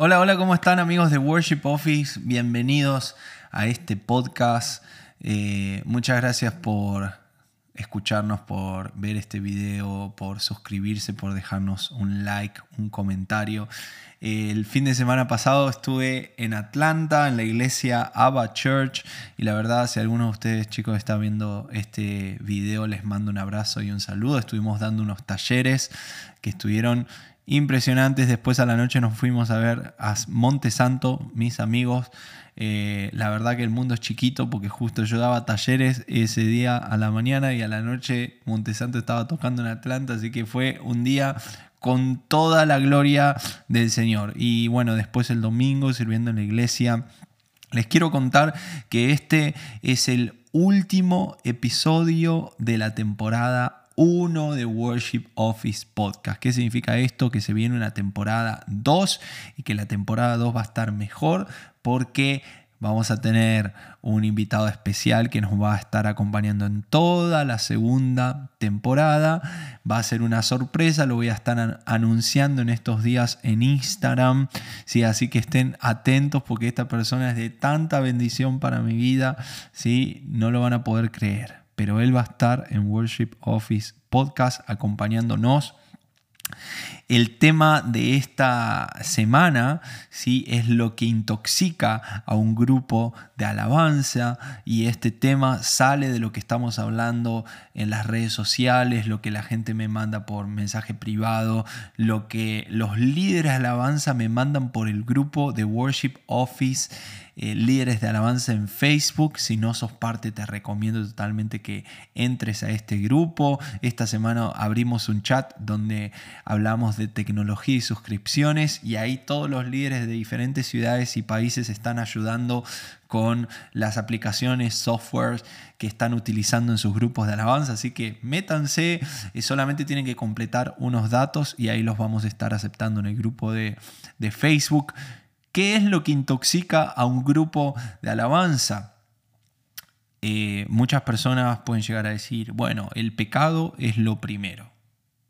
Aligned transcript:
Hola, 0.00 0.20
hola, 0.20 0.36
¿cómo 0.36 0.54
están 0.54 0.78
amigos 0.78 1.10
de 1.10 1.18
Worship 1.18 1.58
Office? 1.64 2.20
Bienvenidos 2.22 3.16
a 3.50 3.66
este 3.66 3.96
podcast. 3.96 4.84
Eh, 5.18 5.82
muchas 5.86 6.18
gracias 6.18 6.52
por 6.52 7.14
escucharnos, 7.74 8.38
por 8.38 8.92
ver 8.94 9.16
este 9.16 9.40
video, 9.40 10.14
por 10.16 10.38
suscribirse, 10.38 11.14
por 11.14 11.34
dejarnos 11.34 11.90
un 11.90 12.24
like, 12.24 12.60
un 12.78 12.90
comentario. 12.90 13.66
El 14.20 14.66
fin 14.66 14.84
de 14.84 14.94
semana 14.94 15.26
pasado 15.26 15.68
estuve 15.68 16.32
en 16.36 16.54
Atlanta, 16.54 17.26
en 17.26 17.36
la 17.36 17.42
iglesia 17.42 18.02
Abba 18.02 18.52
Church, 18.52 19.04
y 19.36 19.42
la 19.42 19.54
verdad, 19.54 19.88
si 19.88 19.98
alguno 19.98 20.26
de 20.26 20.30
ustedes 20.30 20.68
chicos 20.68 20.96
está 20.96 21.16
viendo 21.16 21.68
este 21.72 22.38
video, 22.40 22.86
les 22.86 23.02
mando 23.02 23.32
un 23.32 23.38
abrazo 23.38 23.82
y 23.82 23.90
un 23.90 23.98
saludo. 23.98 24.38
Estuvimos 24.38 24.78
dando 24.78 25.02
unos 25.02 25.24
talleres 25.26 25.90
que 26.40 26.50
estuvieron 26.50 27.08
impresionantes. 27.48 28.28
Después 28.28 28.60
a 28.60 28.66
la 28.66 28.76
noche 28.76 29.00
nos 29.00 29.16
fuimos 29.16 29.50
a 29.50 29.58
ver 29.58 29.94
a 29.98 30.14
Monte 30.28 30.70
Santo, 30.70 31.30
mis 31.34 31.58
amigos. 31.58 32.10
Eh, 32.56 33.10
la 33.12 33.30
verdad 33.30 33.56
que 33.56 33.62
el 33.62 33.70
mundo 33.70 33.94
es 33.94 34.00
chiquito 34.00 34.50
porque 34.50 34.68
justo 34.68 35.04
yo 35.04 35.18
daba 35.18 35.46
talleres 35.46 36.04
ese 36.08 36.42
día 36.42 36.76
a 36.76 36.96
la 36.96 37.10
mañana 37.10 37.54
y 37.54 37.62
a 37.62 37.68
la 37.68 37.82
noche 37.82 38.40
Monte 38.44 38.74
Santo 38.74 38.98
estaba 38.98 39.28
tocando 39.28 39.62
en 39.62 39.68
Atlanta, 39.68 40.14
así 40.14 40.32
que 40.32 40.44
fue 40.44 40.80
un 40.82 41.04
día 41.04 41.36
con 41.78 42.20
toda 42.28 42.66
la 42.66 42.78
gloria 42.78 43.36
del 43.68 43.90
Señor. 43.90 44.34
Y 44.36 44.68
bueno, 44.68 44.94
después 44.94 45.30
el 45.30 45.40
domingo 45.40 45.92
sirviendo 45.92 46.30
en 46.30 46.36
la 46.36 46.42
iglesia. 46.42 47.06
Les 47.70 47.86
quiero 47.86 48.10
contar 48.10 48.54
que 48.88 49.12
este 49.12 49.54
es 49.82 50.08
el 50.08 50.34
último 50.52 51.36
episodio 51.44 52.52
de 52.58 52.78
la 52.78 52.94
temporada 52.94 53.77
uno 54.00 54.54
de 54.54 54.64
Worship 54.64 55.24
Office 55.34 55.84
Podcast. 55.92 56.38
¿Qué 56.38 56.52
significa 56.52 56.98
esto? 56.98 57.32
Que 57.32 57.40
se 57.40 57.52
viene 57.52 57.74
una 57.74 57.94
temporada 57.94 58.62
2 58.68 59.20
y 59.56 59.64
que 59.64 59.74
la 59.74 59.86
temporada 59.86 60.36
2 60.36 60.54
va 60.54 60.60
a 60.60 60.62
estar 60.62 60.92
mejor 60.92 61.48
porque 61.82 62.44
vamos 62.78 63.10
a 63.10 63.20
tener 63.20 63.74
un 64.00 64.22
invitado 64.22 64.68
especial 64.68 65.30
que 65.30 65.40
nos 65.40 65.60
va 65.60 65.74
a 65.74 65.78
estar 65.78 66.06
acompañando 66.06 66.64
en 66.64 66.84
toda 66.84 67.44
la 67.44 67.58
segunda 67.58 68.50
temporada. 68.58 69.42
Va 69.90 69.98
a 69.98 70.02
ser 70.04 70.22
una 70.22 70.42
sorpresa, 70.42 71.04
lo 71.04 71.16
voy 71.16 71.30
a 71.30 71.34
estar 71.34 71.80
anunciando 71.84 72.62
en 72.62 72.68
estos 72.68 73.02
días 73.02 73.40
en 73.42 73.64
Instagram. 73.64 74.46
¿sí? 74.84 75.02
Así 75.02 75.26
que 75.26 75.40
estén 75.40 75.76
atentos 75.80 76.44
porque 76.44 76.68
esta 76.68 76.86
persona 76.86 77.30
es 77.30 77.36
de 77.36 77.50
tanta 77.50 77.98
bendición 77.98 78.60
para 78.60 78.78
mi 78.78 78.94
vida, 78.94 79.38
¿sí? 79.72 80.22
no 80.28 80.52
lo 80.52 80.60
van 80.60 80.74
a 80.74 80.84
poder 80.84 81.10
creer 81.10 81.67
pero 81.78 82.00
él 82.00 82.14
va 82.14 82.22
a 82.22 82.24
estar 82.24 82.66
en 82.70 82.88
Worship 82.90 83.36
Office 83.40 83.94
Podcast 84.10 84.68
acompañándonos. 84.68 85.76
El 87.06 87.38
tema 87.38 87.82
de 87.82 88.16
esta 88.16 88.90
semana 89.02 89.80
¿sí? 90.10 90.44
es 90.48 90.68
lo 90.68 90.96
que 90.96 91.04
intoxica 91.04 92.24
a 92.26 92.34
un 92.34 92.56
grupo 92.56 93.14
de 93.36 93.44
alabanza 93.44 94.38
y 94.64 94.86
este 94.86 95.12
tema 95.12 95.62
sale 95.62 96.10
de 96.10 96.18
lo 96.18 96.32
que 96.32 96.40
estamos 96.40 96.80
hablando 96.80 97.44
en 97.74 97.90
las 97.90 98.06
redes 98.06 98.32
sociales, 98.32 99.06
lo 99.06 99.22
que 99.22 99.30
la 99.30 99.44
gente 99.44 99.72
me 99.72 99.86
manda 99.86 100.26
por 100.26 100.48
mensaje 100.48 100.94
privado, 100.94 101.64
lo 101.96 102.26
que 102.26 102.66
los 102.70 102.98
líderes 102.98 103.52
de 103.52 103.56
alabanza 103.56 104.14
me 104.14 104.28
mandan 104.28 104.72
por 104.72 104.88
el 104.88 105.04
grupo 105.04 105.52
de 105.52 105.62
Worship 105.62 106.14
Office 106.26 106.90
eh, 107.40 107.54
líderes 107.54 108.00
de 108.00 108.08
alabanza 108.08 108.52
en 108.52 108.66
Facebook. 108.66 109.38
Si 109.38 109.56
no 109.56 109.72
sos 109.72 109.92
parte, 109.92 110.32
te 110.32 110.44
recomiendo 110.44 111.06
totalmente 111.06 111.62
que 111.62 111.84
entres 112.16 112.64
a 112.64 112.70
este 112.70 112.98
grupo. 112.98 113.60
Esta 113.80 114.08
semana 114.08 114.48
abrimos 114.48 115.08
un 115.08 115.22
chat 115.22 115.54
donde 115.60 116.10
hablamos 116.44 116.96
de 116.96 117.06
tecnología 117.06 117.76
y 117.76 117.80
suscripciones 117.80 118.82
y 118.82 118.96
ahí 118.96 119.18
todos 119.18 119.48
los 119.48 119.68
líderes 119.68 120.08
de 120.08 120.14
diferentes 120.14 120.66
ciudades 120.66 121.16
y 121.16 121.22
países 121.22 121.68
están 121.68 122.00
ayudando 122.00 122.64
con 123.06 123.48
las 123.72 123.98
aplicaciones, 123.98 124.74
softwares 124.74 125.44
que 125.78 125.86
están 125.86 126.14
utilizando 126.14 126.72
en 126.72 126.78
sus 126.78 126.92
grupos 126.92 127.28
de 127.28 127.34
alabanza. 127.34 127.74
Así 127.74 127.92
que 127.92 128.18
métanse, 128.20 129.00
y 129.32 129.42
solamente 129.42 129.84
tienen 129.84 130.04
que 130.04 130.16
completar 130.16 130.74
unos 130.78 131.08
datos 131.08 131.54
y 131.56 131.68
ahí 131.68 131.84
los 131.84 131.96
vamos 131.98 132.24
a 132.24 132.28
estar 132.28 132.52
aceptando 132.52 132.98
en 132.98 133.06
el 133.06 133.16
grupo 133.16 133.52
de, 133.52 133.76
de 134.18 134.30
Facebook. 134.32 134.92
¿Qué 135.52 135.76
es 135.76 135.82
lo 135.82 136.04
que 136.04 136.12
intoxica 136.12 136.82
a 136.82 137.04
un 137.04 137.24
grupo 137.24 137.74
de 138.02 138.10
alabanza? 138.10 138.94
Eh, 140.20 140.66
muchas 140.68 141.02
personas 141.02 141.60
pueden 141.60 141.82
llegar 141.82 142.06
a 142.06 142.10
decir, 142.10 142.52
bueno, 142.52 142.90
el 142.94 143.14
pecado 143.14 143.74
es 143.78 143.96
lo 143.96 144.20
primero, 144.20 144.70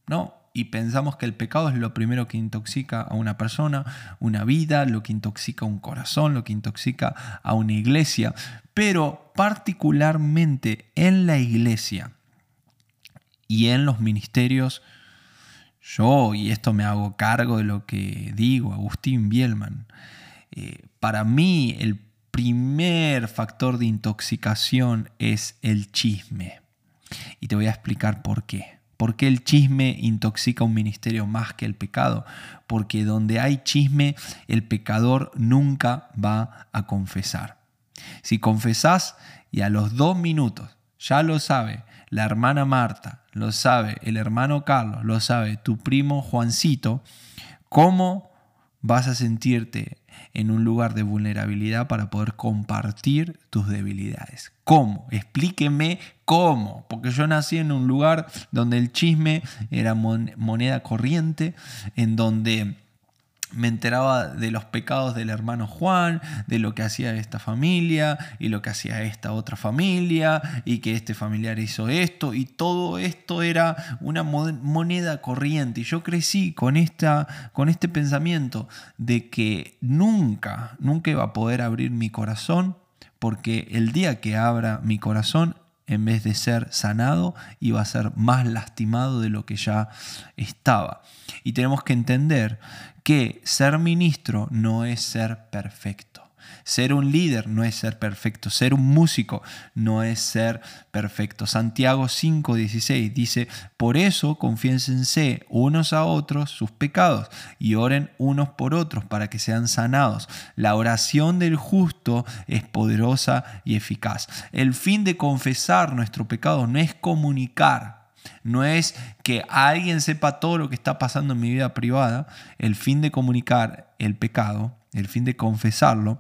¿no? 0.06 0.34
Y 0.54 0.64
pensamos 0.64 1.16
que 1.16 1.26
el 1.26 1.34
pecado 1.34 1.68
es 1.68 1.76
lo 1.76 1.94
primero 1.94 2.26
que 2.26 2.36
intoxica 2.36 3.02
a 3.02 3.14
una 3.14 3.36
persona, 3.36 3.84
una 4.18 4.44
vida, 4.44 4.86
lo 4.86 5.02
que 5.02 5.12
intoxica 5.12 5.64
un 5.64 5.78
corazón, 5.78 6.34
lo 6.34 6.42
que 6.42 6.52
intoxica 6.52 7.40
a 7.42 7.54
una 7.54 7.74
iglesia. 7.74 8.34
Pero 8.74 9.30
particularmente 9.36 10.90
en 10.96 11.26
la 11.26 11.38
iglesia 11.38 12.12
y 13.46 13.68
en 13.68 13.84
los 13.84 14.00
ministerios, 14.00 14.82
yo, 15.96 16.34
y 16.34 16.50
esto 16.50 16.72
me 16.72 16.84
hago 16.84 17.16
cargo 17.16 17.56
de 17.56 17.64
lo 17.64 17.86
que 17.86 18.32
digo, 18.34 18.74
Agustín 18.74 19.28
Bielman, 19.30 19.86
eh, 20.50 20.82
para 21.00 21.24
mí 21.24 21.76
el 21.80 21.98
primer 22.30 23.26
factor 23.26 23.78
de 23.78 23.86
intoxicación 23.86 25.10
es 25.18 25.56
el 25.62 25.90
chisme. 25.90 26.60
Y 27.40 27.48
te 27.48 27.56
voy 27.56 27.66
a 27.66 27.70
explicar 27.70 28.22
por 28.22 28.44
qué. 28.44 28.78
¿Por 28.98 29.16
qué 29.16 29.28
el 29.28 29.44
chisme 29.44 29.96
intoxica 29.98 30.64
un 30.64 30.74
ministerio 30.74 31.26
más 31.26 31.54
que 31.54 31.64
el 31.64 31.74
pecado? 31.74 32.26
Porque 32.66 33.04
donde 33.04 33.40
hay 33.40 33.62
chisme, 33.64 34.14
el 34.46 34.64
pecador 34.64 35.32
nunca 35.36 36.10
va 36.22 36.68
a 36.72 36.86
confesar. 36.86 37.58
Si 38.22 38.38
confesás 38.38 39.16
y 39.50 39.62
a 39.62 39.70
los 39.70 39.96
dos 39.96 40.18
minutos, 40.18 40.76
ya 40.98 41.22
lo 41.22 41.38
sabe 41.38 41.84
la 42.10 42.24
hermana 42.24 42.64
Marta, 42.64 43.22
lo 43.38 43.52
sabe 43.52 43.96
el 44.02 44.16
hermano 44.16 44.64
Carlos, 44.64 45.04
lo 45.04 45.20
sabe 45.20 45.56
tu 45.56 45.78
primo 45.78 46.22
Juancito, 46.22 47.02
¿cómo 47.68 48.30
vas 48.80 49.08
a 49.08 49.14
sentirte 49.14 49.98
en 50.34 50.50
un 50.50 50.64
lugar 50.64 50.94
de 50.94 51.02
vulnerabilidad 51.02 51.88
para 51.88 52.10
poder 52.10 52.34
compartir 52.34 53.38
tus 53.50 53.68
debilidades? 53.68 54.52
¿Cómo? 54.64 55.06
Explíqueme 55.10 55.98
cómo, 56.24 56.84
porque 56.88 57.10
yo 57.10 57.26
nací 57.26 57.58
en 57.58 57.72
un 57.72 57.86
lugar 57.86 58.26
donde 58.52 58.78
el 58.78 58.92
chisme 58.92 59.42
era 59.70 59.94
moneda 59.94 60.80
corriente, 60.82 61.54
en 61.96 62.16
donde 62.16 62.76
me 63.52 63.68
enteraba 63.68 64.28
de 64.28 64.50
los 64.50 64.64
pecados 64.64 65.14
del 65.14 65.30
hermano 65.30 65.66
Juan, 65.66 66.20
de 66.46 66.58
lo 66.58 66.74
que 66.74 66.82
hacía 66.82 67.14
esta 67.14 67.38
familia 67.38 68.18
y 68.38 68.48
lo 68.48 68.62
que 68.62 68.70
hacía 68.70 69.02
esta 69.02 69.32
otra 69.32 69.56
familia 69.56 70.42
y 70.64 70.78
que 70.78 70.94
este 70.94 71.14
familiar 71.14 71.58
hizo 71.58 71.88
esto 71.88 72.34
y 72.34 72.44
todo 72.44 72.98
esto 72.98 73.42
era 73.42 73.98
una 74.00 74.22
moneda 74.22 75.20
corriente 75.20 75.80
y 75.80 75.84
yo 75.84 76.02
crecí 76.02 76.52
con, 76.52 76.76
esta, 76.76 77.50
con 77.52 77.68
este 77.68 77.88
pensamiento 77.88 78.68
de 78.96 79.30
que 79.30 79.78
nunca, 79.80 80.76
nunca 80.78 81.10
iba 81.10 81.24
a 81.24 81.32
poder 81.32 81.62
abrir 81.62 81.90
mi 81.90 82.10
corazón 82.10 82.76
porque 83.18 83.68
el 83.72 83.92
día 83.92 84.20
que 84.20 84.36
abra 84.36 84.80
mi 84.82 84.98
corazón 84.98 85.56
en 85.88 86.04
vez 86.04 86.22
de 86.22 86.34
ser 86.34 86.68
sanado, 86.70 87.34
iba 87.60 87.80
a 87.80 87.84
ser 87.86 88.12
más 88.14 88.46
lastimado 88.46 89.20
de 89.20 89.30
lo 89.30 89.46
que 89.46 89.56
ya 89.56 89.88
estaba. 90.36 91.00
Y 91.44 91.54
tenemos 91.54 91.82
que 91.82 91.94
entender 91.94 92.60
que 93.08 93.40
ser 93.42 93.78
ministro 93.78 94.48
no 94.50 94.84
es 94.84 95.00
ser 95.00 95.48
perfecto. 95.48 96.22
Ser 96.62 96.92
un 96.92 97.10
líder 97.10 97.48
no 97.48 97.64
es 97.64 97.74
ser 97.74 97.98
perfecto. 97.98 98.50
Ser 98.50 98.74
un 98.74 98.84
músico 98.84 99.42
no 99.74 100.02
es 100.02 100.20
ser 100.20 100.60
perfecto. 100.90 101.46
Santiago 101.46 102.04
5:16 102.04 103.14
dice, 103.14 103.48
por 103.78 103.96
eso 103.96 104.34
confiénsense 104.34 105.46
unos 105.48 105.94
a 105.94 106.04
otros 106.04 106.50
sus 106.50 106.70
pecados 106.70 107.30
y 107.58 107.76
oren 107.76 108.10
unos 108.18 108.50
por 108.50 108.74
otros 108.74 109.06
para 109.06 109.30
que 109.30 109.38
sean 109.38 109.68
sanados. 109.68 110.28
La 110.54 110.74
oración 110.74 111.38
del 111.38 111.56
justo 111.56 112.26
es 112.46 112.62
poderosa 112.62 113.62
y 113.64 113.76
eficaz. 113.76 114.28
El 114.52 114.74
fin 114.74 115.04
de 115.04 115.16
confesar 115.16 115.94
nuestro 115.94 116.28
pecado 116.28 116.66
no 116.66 116.78
es 116.78 116.92
comunicar 116.94 117.97
no 118.48 118.64
es 118.64 118.94
que 119.22 119.42
alguien 119.48 120.00
sepa 120.00 120.40
todo 120.40 120.58
lo 120.58 120.68
que 120.68 120.74
está 120.74 120.98
pasando 120.98 121.34
en 121.34 121.40
mi 121.40 121.50
vida 121.50 121.74
privada. 121.74 122.26
El 122.58 122.74
fin 122.74 123.00
de 123.00 123.10
comunicar 123.10 123.94
el 123.98 124.16
pecado, 124.16 124.76
el 124.92 125.08
fin 125.08 125.24
de 125.24 125.36
confesarlo, 125.36 126.18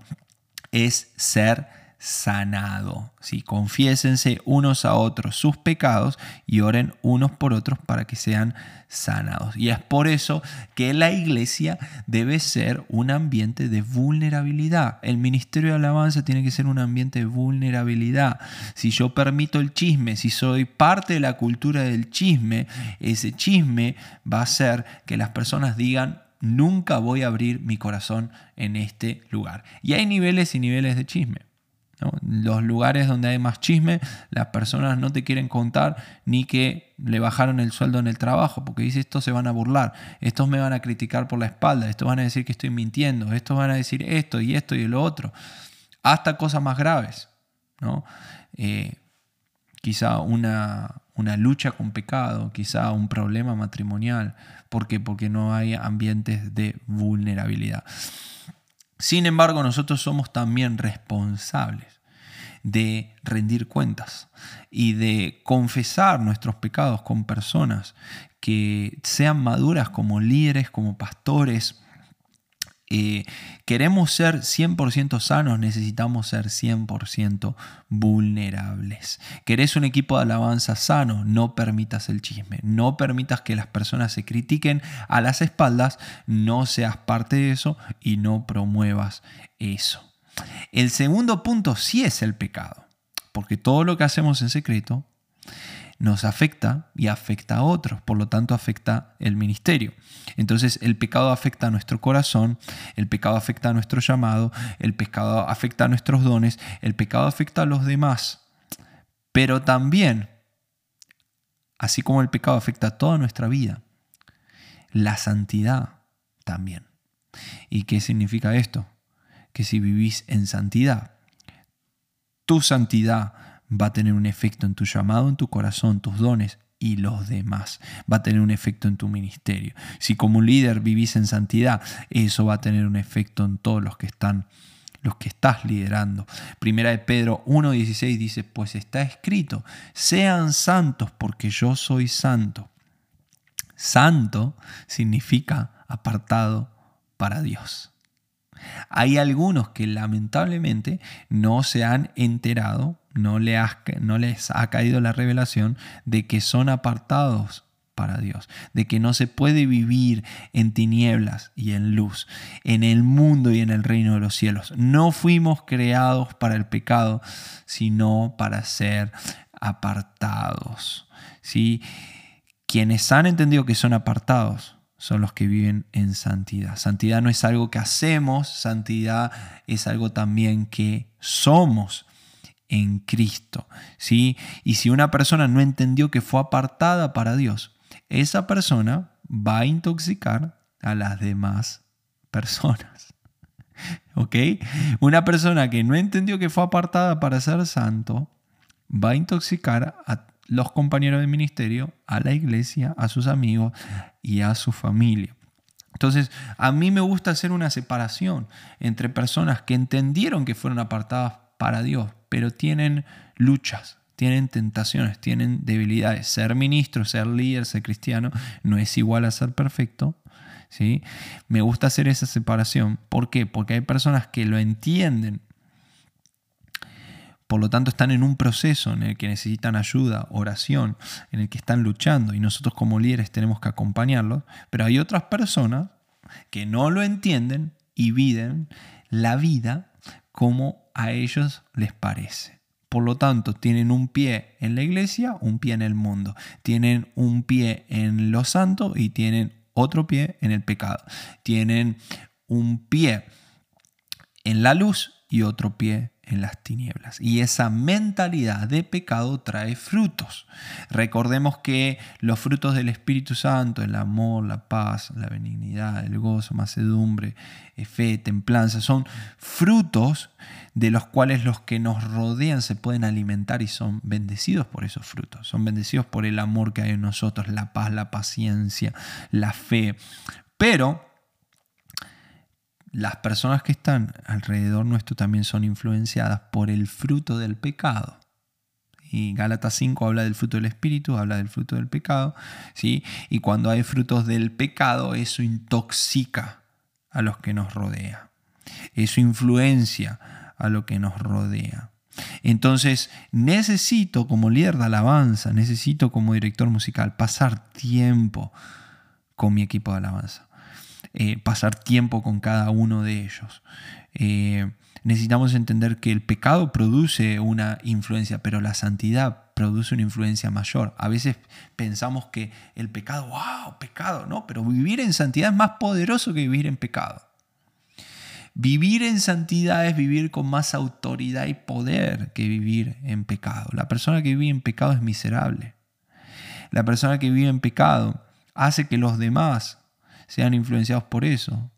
es 0.70 1.12
ser 1.16 1.68
sanado. 1.98 3.12
¿sí? 3.20 3.42
Confiésense 3.42 4.40
unos 4.44 4.84
a 4.84 4.94
otros 4.94 5.36
sus 5.36 5.56
pecados 5.56 6.18
y 6.46 6.60
oren 6.60 6.94
unos 7.02 7.32
por 7.32 7.52
otros 7.52 7.78
para 7.80 8.04
que 8.04 8.16
sean 8.16 8.54
sanados. 8.88 9.56
Y 9.56 9.68
es 9.70 9.80
por 9.80 10.08
eso 10.08 10.42
que 10.74 10.94
la 10.94 11.10
iglesia 11.10 11.78
debe 12.06 12.38
ser 12.38 12.84
un 12.88 13.10
ambiente 13.10 13.68
de 13.68 13.82
vulnerabilidad. 13.82 14.98
El 15.02 15.18
ministerio 15.18 15.70
de 15.70 15.76
alabanza 15.76 16.24
tiene 16.24 16.42
que 16.42 16.50
ser 16.50 16.66
un 16.66 16.78
ambiente 16.78 17.18
de 17.18 17.26
vulnerabilidad. 17.26 18.38
Si 18.74 18.90
yo 18.90 19.12
permito 19.14 19.60
el 19.60 19.74
chisme, 19.74 20.16
si 20.16 20.30
soy 20.30 20.64
parte 20.64 21.14
de 21.14 21.20
la 21.20 21.36
cultura 21.36 21.82
del 21.82 22.10
chisme, 22.10 22.66
ese 23.00 23.32
chisme 23.32 23.96
va 24.30 24.40
a 24.40 24.42
hacer 24.42 24.84
que 25.04 25.16
las 25.16 25.30
personas 25.30 25.76
digan 25.76 26.22
nunca 26.40 26.98
voy 26.98 27.22
a 27.22 27.26
abrir 27.26 27.60
mi 27.60 27.76
corazón 27.76 28.30
en 28.56 28.76
este 28.76 29.22
lugar. 29.30 29.64
Y 29.82 29.94
hay 29.94 30.06
niveles 30.06 30.54
y 30.54 30.60
niveles 30.60 30.94
de 30.96 31.04
chisme. 31.04 31.47
Los 32.22 32.62
lugares 32.62 33.08
donde 33.08 33.28
hay 33.28 33.38
más 33.38 33.60
chisme, 33.60 34.00
las 34.30 34.46
personas 34.46 34.98
no 34.98 35.10
te 35.10 35.24
quieren 35.24 35.48
contar 35.48 35.96
ni 36.24 36.44
que 36.44 36.94
le 36.96 37.18
bajaron 37.18 37.58
el 37.60 37.72
sueldo 37.72 37.98
en 37.98 38.06
el 38.06 38.18
trabajo, 38.18 38.64
porque 38.64 38.82
dice 38.82 39.00
estos 39.00 39.24
se 39.24 39.32
van 39.32 39.46
a 39.46 39.52
burlar, 39.52 39.92
estos 40.20 40.48
me 40.48 40.60
van 40.60 40.72
a 40.72 40.80
criticar 40.80 41.26
por 41.26 41.38
la 41.38 41.46
espalda, 41.46 41.88
estos 41.90 42.06
van 42.06 42.20
a 42.20 42.22
decir 42.22 42.44
que 42.44 42.52
estoy 42.52 42.70
mintiendo, 42.70 43.32
estos 43.32 43.56
van 43.56 43.70
a 43.70 43.74
decir 43.74 44.02
esto 44.02 44.40
y 44.40 44.54
esto 44.54 44.74
y 44.74 44.86
lo 44.86 45.02
otro, 45.02 45.32
hasta 46.02 46.36
cosas 46.36 46.62
más 46.62 46.78
graves. 46.78 47.28
¿no? 47.80 48.04
Eh, 48.56 48.94
quizá 49.80 50.20
una, 50.20 51.02
una 51.14 51.36
lucha 51.36 51.72
con 51.72 51.92
pecado, 51.92 52.52
quizá 52.52 52.92
un 52.92 53.08
problema 53.08 53.54
matrimonial. 53.54 54.36
¿Por 54.68 54.86
qué? 54.86 55.00
Porque 55.00 55.28
no 55.28 55.54
hay 55.54 55.74
ambientes 55.74 56.54
de 56.54 56.76
vulnerabilidad. 56.86 57.84
Sin 58.98 59.26
embargo, 59.26 59.62
nosotros 59.62 60.02
somos 60.02 60.32
también 60.32 60.78
responsables 60.78 62.00
de 62.62 63.14
rendir 63.22 63.68
cuentas 63.68 64.28
y 64.70 64.94
de 64.94 65.40
confesar 65.44 66.20
nuestros 66.20 66.56
pecados 66.56 67.02
con 67.02 67.24
personas 67.24 67.94
que 68.40 68.98
sean 69.04 69.40
maduras 69.40 69.90
como 69.90 70.20
líderes, 70.20 70.70
como 70.70 70.98
pastores, 70.98 71.82
eh, 72.90 73.24
queremos 73.66 74.12
ser 74.12 74.36
100% 74.36 75.20
sanos, 75.20 75.58
necesitamos 75.58 76.28
ser 76.28 76.46
100% 76.46 77.54
vulnerables. 77.88 79.20
¿Querés 79.44 79.76
un 79.76 79.84
equipo 79.84 80.16
de 80.16 80.22
alabanza 80.22 80.74
sano? 80.74 81.24
No 81.24 81.54
permitas 81.54 82.08
el 82.08 82.22
chisme, 82.22 82.60
no 82.62 82.96
permitas 82.96 83.42
que 83.42 83.56
las 83.56 83.66
personas 83.66 84.12
se 84.12 84.24
critiquen 84.24 84.80
a 85.08 85.20
las 85.20 85.42
espaldas, 85.42 85.98
no 86.26 86.64
seas 86.64 86.96
parte 86.96 87.36
de 87.36 87.50
eso 87.50 87.76
y 88.00 88.16
no 88.16 88.46
promuevas 88.46 89.22
eso. 89.58 90.02
El 90.72 90.90
segundo 90.90 91.42
punto 91.42 91.76
sí 91.76 92.04
es 92.04 92.22
el 92.22 92.34
pecado, 92.34 92.86
porque 93.32 93.56
todo 93.56 93.84
lo 93.84 93.98
que 93.98 94.04
hacemos 94.04 94.40
en 94.40 94.50
secreto 94.50 95.04
nos 95.98 96.24
afecta 96.24 96.90
y 96.94 97.08
afecta 97.08 97.56
a 97.56 97.62
otros, 97.62 98.00
por 98.02 98.16
lo 98.16 98.28
tanto 98.28 98.54
afecta 98.54 99.16
el 99.18 99.36
ministerio. 99.36 99.92
Entonces 100.36 100.78
el 100.82 100.96
pecado 100.96 101.30
afecta 101.30 101.66
a 101.66 101.70
nuestro 101.70 102.00
corazón, 102.00 102.58
el 102.94 103.08
pecado 103.08 103.36
afecta 103.36 103.70
a 103.70 103.72
nuestro 103.72 104.00
llamado, 104.00 104.52
el 104.78 104.94
pecado 104.94 105.48
afecta 105.48 105.86
a 105.86 105.88
nuestros 105.88 106.22
dones, 106.22 106.58
el 106.82 106.94
pecado 106.94 107.26
afecta 107.26 107.62
a 107.62 107.66
los 107.66 107.84
demás. 107.84 108.46
Pero 109.32 109.62
también, 109.62 110.28
así 111.78 112.02
como 112.02 112.22
el 112.22 112.30
pecado 112.30 112.56
afecta 112.56 112.88
a 112.88 112.98
toda 112.98 113.18
nuestra 113.18 113.48
vida, 113.48 113.82
la 114.92 115.16
santidad 115.16 116.00
también. 116.44 116.86
¿Y 117.68 117.84
qué 117.84 118.00
significa 118.00 118.54
esto? 118.54 118.86
Que 119.52 119.64
si 119.64 119.80
vivís 119.80 120.24
en 120.28 120.46
santidad, 120.46 121.12
tu 122.46 122.60
santidad 122.60 123.47
va 123.70 123.86
a 123.86 123.92
tener 123.92 124.12
un 124.12 124.26
efecto 124.26 124.66
en 124.66 124.74
tu 124.74 124.84
llamado, 124.84 125.28
en 125.28 125.36
tu 125.36 125.48
corazón, 125.48 126.00
tus 126.00 126.18
dones 126.18 126.58
y 126.78 126.96
los 126.96 127.28
demás. 127.28 127.80
Va 128.10 128.18
a 128.18 128.22
tener 128.22 128.40
un 128.40 128.50
efecto 128.50 128.88
en 128.88 128.96
tu 128.96 129.08
ministerio. 129.08 129.74
Si 129.98 130.16
como 130.16 130.40
líder 130.40 130.80
vivís 130.80 131.16
en 131.16 131.26
santidad, 131.26 131.82
eso 132.10 132.44
va 132.46 132.54
a 132.54 132.60
tener 132.60 132.86
un 132.86 132.96
efecto 132.96 133.44
en 133.44 133.58
todos 133.58 133.82
los 133.82 133.96
que 133.96 134.06
están 134.06 134.46
los 135.00 135.14
que 135.14 135.28
estás 135.28 135.64
liderando. 135.64 136.26
Primera 136.58 136.90
de 136.90 136.98
Pedro 136.98 137.42
1:16 137.46 138.18
dice, 138.18 138.42
"Pues 138.42 138.74
está 138.74 139.00
escrito: 139.00 139.64
sean 139.94 140.52
santos 140.52 141.12
porque 141.12 141.50
yo 141.50 141.76
soy 141.76 142.08
santo." 142.08 142.68
Santo 143.76 144.56
significa 144.88 145.84
apartado 145.86 146.70
para 147.16 147.42
Dios. 147.42 147.92
Hay 148.88 149.18
algunos 149.18 149.68
que 149.68 149.86
lamentablemente 149.86 151.00
no 151.28 151.62
se 151.62 151.84
han 151.84 152.10
enterado 152.16 152.98
no, 153.18 153.38
les 153.38 154.50
ha 154.50 154.70
caído 154.70 155.00
la 155.00 155.12
revelación 155.12 155.76
de 156.04 156.26
que 156.26 156.40
son 156.40 156.68
apartados 156.68 157.64
para 157.94 158.18
Dios, 158.18 158.48
de 158.74 158.86
que 158.86 159.00
no 159.00 159.12
se 159.12 159.26
puede 159.26 159.66
vivir 159.66 160.22
en 160.52 160.72
tinieblas 160.72 161.50
y 161.56 161.72
en 161.72 161.96
luz, 161.96 162.28
en 162.62 162.84
el 162.84 163.02
mundo 163.02 163.50
y 163.50 163.60
en 163.60 163.70
el 163.70 163.82
reino 163.82 164.14
de 164.14 164.20
los 164.20 164.36
cielos. 164.36 164.72
No 164.76 165.10
fuimos 165.10 165.62
creados 165.66 166.32
para 166.34 166.54
el 166.54 166.66
pecado, 166.66 167.20
sino 167.66 168.36
para 168.38 168.62
ser 168.64 169.10
apartados. 169.60 171.08
¿sí? 171.42 171.82
Quienes 172.66 173.10
han 173.10 173.26
entendido 173.26 173.66
que 173.66 173.74
son 173.74 173.92
apartados 173.92 174.76
son 174.96 175.20
los 175.20 175.32
que 175.32 175.46
viven 175.46 175.86
en 175.92 176.14
santidad. 176.14 176.76
Santidad 176.76 177.22
no 177.22 177.30
es 177.30 177.44
algo 177.44 177.70
que 177.70 177.78
hacemos, 177.78 178.48
santidad 178.48 179.32
es 179.66 179.86
algo 179.86 180.12
también 180.12 180.66
que 180.66 181.08
somos 181.18 182.06
en 182.68 183.00
Cristo. 183.00 183.68
¿sí? 183.96 184.36
Y 184.64 184.74
si 184.74 184.90
una 184.90 185.10
persona 185.10 185.48
no 185.48 185.60
entendió 185.60 186.10
que 186.10 186.20
fue 186.20 186.40
apartada 186.40 187.12
para 187.12 187.36
Dios, 187.36 187.76
esa 188.08 188.46
persona 188.46 189.10
va 189.28 189.58
a 189.58 189.66
intoxicar 189.66 190.58
a 190.80 190.94
las 190.94 191.20
demás 191.20 191.82
personas. 192.30 193.14
¿Ok? 194.14 194.36
Una 195.00 195.24
persona 195.24 195.70
que 195.70 195.84
no 195.84 195.94
entendió 195.94 196.38
que 196.38 196.50
fue 196.50 196.64
apartada 196.64 197.20
para 197.20 197.40
ser 197.40 197.66
santo, 197.66 198.30
va 198.90 199.10
a 199.10 199.16
intoxicar 199.16 199.96
a 200.06 200.26
los 200.46 200.72
compañeros 200.72 201.20
de 201.20 201.26
ministerio, 201.26 201.92
a 202.06 202.20
la 202.20 202.32
iglesia, 202.32 202.94
a 202.96 203.08
sus 203.08 203.26
amigos 203.26 203.72
y 204.22 204.40
a 204.40 204.54
su 204.54 204.72
familia. 204.72 205.36
Entonces, 205.92 206.30
a 206.56 206.72
mí 206.72 206.90
me 206.90 207.00
gusta 207.00 207.32
hacer 207.32 207.52
una 207.52 207.70
separación 207.70 208.46
entre 208.80 209.08
personas 209.08 209.62
que 209.62 209.74
entendieron 209.74 210.44
que 210.44 210.54
fueron 210.54 210.78
apartadas 210.78 211.34
para 211.58 211.82
Dios, 211.82 212.10
pero 212.28 212.50
tienen 212.50 213.04
luchas, 213.36 213.98
tienen 214.16 214.48
tentaciones, 214.48 215.20
tienen 215.20 215.64
debilidades. 215.64 216.26
Ser 216.26 216.54
ministro, 216.54 217.04
ser 217.04 217.26
líder, 217.26 217.66
ser 217.66 217.82
cristiano 217.82 218.30
no 218.62 218.78
es 218.78 218.98
igual 218.98 219.24
a 219.24 219.30
ser 219.30 219.52
perfecto. 219.52 220.16
¿sí? 220.68 221.02
Me 221.48 221.60
gusta 221.60 221.86
hacer 221.86 222.08
esa 222.08 222.26
separación. 222.26 222.98
¿Por 223.08 223.30
qué? 223.30 223.46
Porque 223.46 223.74
hay 223.74 223.80
personas 223.80 224.26
que 224.26 224.44
lo 224.44 224.58
entienden. 224.58 225.40
Por 227.46 227.60
lo 227.60 227.70
tanto, 227.70 227.90
están 227.90 228.10
en 228.10 228.22
un 228.22 228.36
proceso 228.36 228.92
en 228.92 229.02
el 229.02 229.16
que 229.16 229.28
necesitan 229.28 229.74
ayuda, 229.74 230.26
oración, 230.30 230.98
en 231.32 231.40
el 231.40 231.48
que 231.48 231.56
están 231.58 231.82
luchando 231.82 232.34
y 232.34 232.40
nosotros 232.40 232.74
como 232.74 233.00
líderes 233.00 233.30
tenemos 233.30 233.60
que 233.60 233.70
acompañarlos. 233.70 234.42
Pero 234.68 234.84
hay 234.84 234.98
otras 234.98 235.24
personas 235.24 235.90
que 236.50 236.66
no 236.66 236.90
lo 236.90 237.02
entienden 237.02 237.72
y 237.94 238.10
viven 238.10 238.68
la 239.08 239.36
vida 239.36 239.92
como 240.32 240.87
a 240.98 241.12
ellos 241.12 241.62
les 241.74 241.92
parece. 241.92 242.60
Por 242.88 243.04
lo 243.04 243.16
tanto, 243.16 243.52
tienen 243.52 243.92
un 243.92 244.08
pie 244.08 244.56
en 244.58 244.74
la 244.74 244.82
iglesia, 244.82 245.36
un 245.40 245.60
pie 245.60 245.74
en 245.74 245.82
el 245.82 245.94
mundo. 245.94 246.34
Tienen 246.62 247.12
un 247.14 247.44
pie 247.44 247.86
en 247.88 248.32
lo 248.32 248.42
santo 248.42 248.94
y 248.96 249.10
tienen 249.10 249.64
otro 249.74 250.08
pie 250.08 250.38
en 250.40 250.50
el 250.50 250.64
pecado. 250.64 251.04
Tienen 251.44 251.98
un 252.48 252.88
pie 252.88 253.24
en 254.42 254.64
la 254.64 254.74
luz 254.74 255.12
y 255.30 255.42
otro 255.42 255.78
pie 255.78 256.10
en 256.30 256.40
las 256.40 256.62
tinieblas. 256.62 257.20
Y 257.20 257.40
esa 257.40 257.70
mentalidad 257.70 258.68
de 258.68 258.82
pecado 258.82 259.40
trae 259.40 259.76
frutos. 259.76 260.46
Recordemos 260.90 261.58
que 261.58 261.98
los 262.20 262.38
frutos 262.38 262.74
del 262.74 262.88
Espíritu 262.88 263.34
Santo, 263.34 263.82
el 263.82 263.94
amor, 263.94 264.44
la 264.46 264.68
paz, 264.68 265.12
la 265.16 265.28
benignidad, 265.28 266.04
el 266.04 266.18
gozo, 266.18 266.54
macedumbre, 266.54 267.34
eh, 267.76 267.84
fe, 267.84 268.18
templanza, 268.18 268.80
son 268.80 269.06
frutos 269.38 270.30
de 270.74 270.90
los 270.90 271.06
cuales 271.06 271.44
los 271.44 271.60
que 271.60 271.78
nos 271.78 272.04
rodean 272.04 272.62
se 272.62 272.76
pueden 272.76 273.04
alimentar 273.04 273.62
y 273.62 273.66
son 273.66 274.00
bendecidos 274.02 274.66
por 274.66 274.84
esos 274.84 275.06
frutos. 275.06 275.48
Son 275.48 275.64
bendecidos 275.64 276.06
por 276.06 276.26
el 276.26 276.38
amor 276.38 276.72
que 276.72 276.82
hay 276.82 276.90
en 276.90 277.00
nosotros, 277.00 277.48
la 277.48 277.72
paz, 277.72 277.92
la 277.92 278.10
paciencia, 278.10 278.92
la 279.30 279.52
fe. 279.52 279.96
Pero 280.56 281.07
las 282.98 283.16
personas 283.16 283.62
que 283.62 283.70
están 283.70 284.12
alrededor 284.26 284.84
nuestro 284.84 285.14
también 285.14 285.44
son 285.44 285.62
influenciadas 285.62 286.40
por 286.50 286.68
el 286.68 286.88
fruto 286.88 287.38
del 287.38 287.54
pecado. 287.54 288.18
Y 289.12 289.34
Gálatas 289.34 289.74
5 289.74 290.04
habla 290.04 290.24
del 290.24 290.34
fruto 290.34 290.56
del 290.56 290.66
espíritu, 290.66 291.16
habla 291.16 291.36
del 291.36 291.48
fruto 291.48 291.76
del 291.76 291.86
pecado, 291.86 292.34
¿sí? 292.74 293.04
Y 293.30 293.38
cuando 293.38 293.70
hay 293.70 293.84
frutos 293.84 294.26
del 294.26 294.50
pecado, 294.50 295.14
eso 295.14 295.44
intoxica 295.44 296.62
a 297.08 297.22
los 297.22 297.38
que 297.38 297.54
nos 297.54 297.72
rodea. 297.72 298.30
Eso 298.94 299.20
influencia 299.20 300.18
a 300.56 300.68
lo 300.68 300.84
que 300.84 300.98
nos 300.98 301.16
rodea. 301.20 301.90
Entonces, 302.42 303.10
necesito 303.30 304.26
como 304.26 304.50
líder 304.50 304.76
de 304.76 304.86
alabanza, 304.86 305.52
necesito 305.52 306.10
como 306.10 306.34
director 306.34 306.68
musical 306.68 307.14
pasar 307.14 307.70
tiempo 307.70 308.52
con 309.36 309.54
mi 309.54 309.62
equipo 309.62 309.92
de 309.92 309.98
alabanza. 309.98 310.47
Eh, 311.14 311.38
pasar 311.38 311.74
tiempo 311.74 312.22
con 312.22 312.40
cada 312.40 312.70
uno 312.70 313.02
de 313.02 313.20
ellos. 313.20 313.62
Eh, 314.14 314.70
necesitamos 315.04 315.54
entender 315.54 315.98
que 315.98 316.12
el 316.12 316.22
pecado 316.22 316.70
produce 316.72 317.40
una 317.40 317.78
influencia, 317.82 318.42
pero 318.42 318.60
la 318.60 318.74
santidad 318.74 319.52
produce 319.54 319.94
una 319.94 320.02
influencia 320.02 320.50
mayor. 320.50 320.94
A 320.98 321.08
veces 321.08 321.36
pensamos 321.76 322.26
que 322.26 322.52
el 322.74 322.90
pecado, 322.90 323.28
wow, 323.28 323.78
pecado, 323.78 324.26
no, 324.26 324.46
pero 324.46 324.64
vivir 324.64 325.00
en 325.00 325.12
santidad 325.12 325.50
es 325.50 325.56
más 325.56 325.72
poderoso 325.80 326.34
que 326.34 326.40
vivir 326.40 326.66
en 326.66 326.76
pecado. 326.76 327.22
Vivir 328.54 329.02
en 329.02 329.20
santidad 329.20 329.86
es 329.86 329.96
vivir 329.96 330.30
con 330.30 330.46
más 330.46 330.74
autoridad 330.74 331.46
y 331.46 331.54
poder 331.54 332.32
que 332.32 332.48
vivir 332.48 332.96
en 333.04 333.24
pecado. 333.24 333.70
La 333.72 333.88
persona 333.88 334.22
que 334.22 334.34
vive 334.34 334.50
en 334.50 334.60
pecado 334.60 334.92
es 334.92 335.00
miserable. 335.00 335.74
La 336.70 336.84
persona 336.84 337.18
que 337.18 337.30
vive 337.30 337.48
en 337.48 337.60
pecado 337.60 338.24
hace 338.54 338.88
que 338.88 338.98
los 338.98 339.16
demás 339.16 339.77
sean 340.28 340.54
influenciados 340.54 341.04
por 341.04 341.24
eso. 341.24 341.70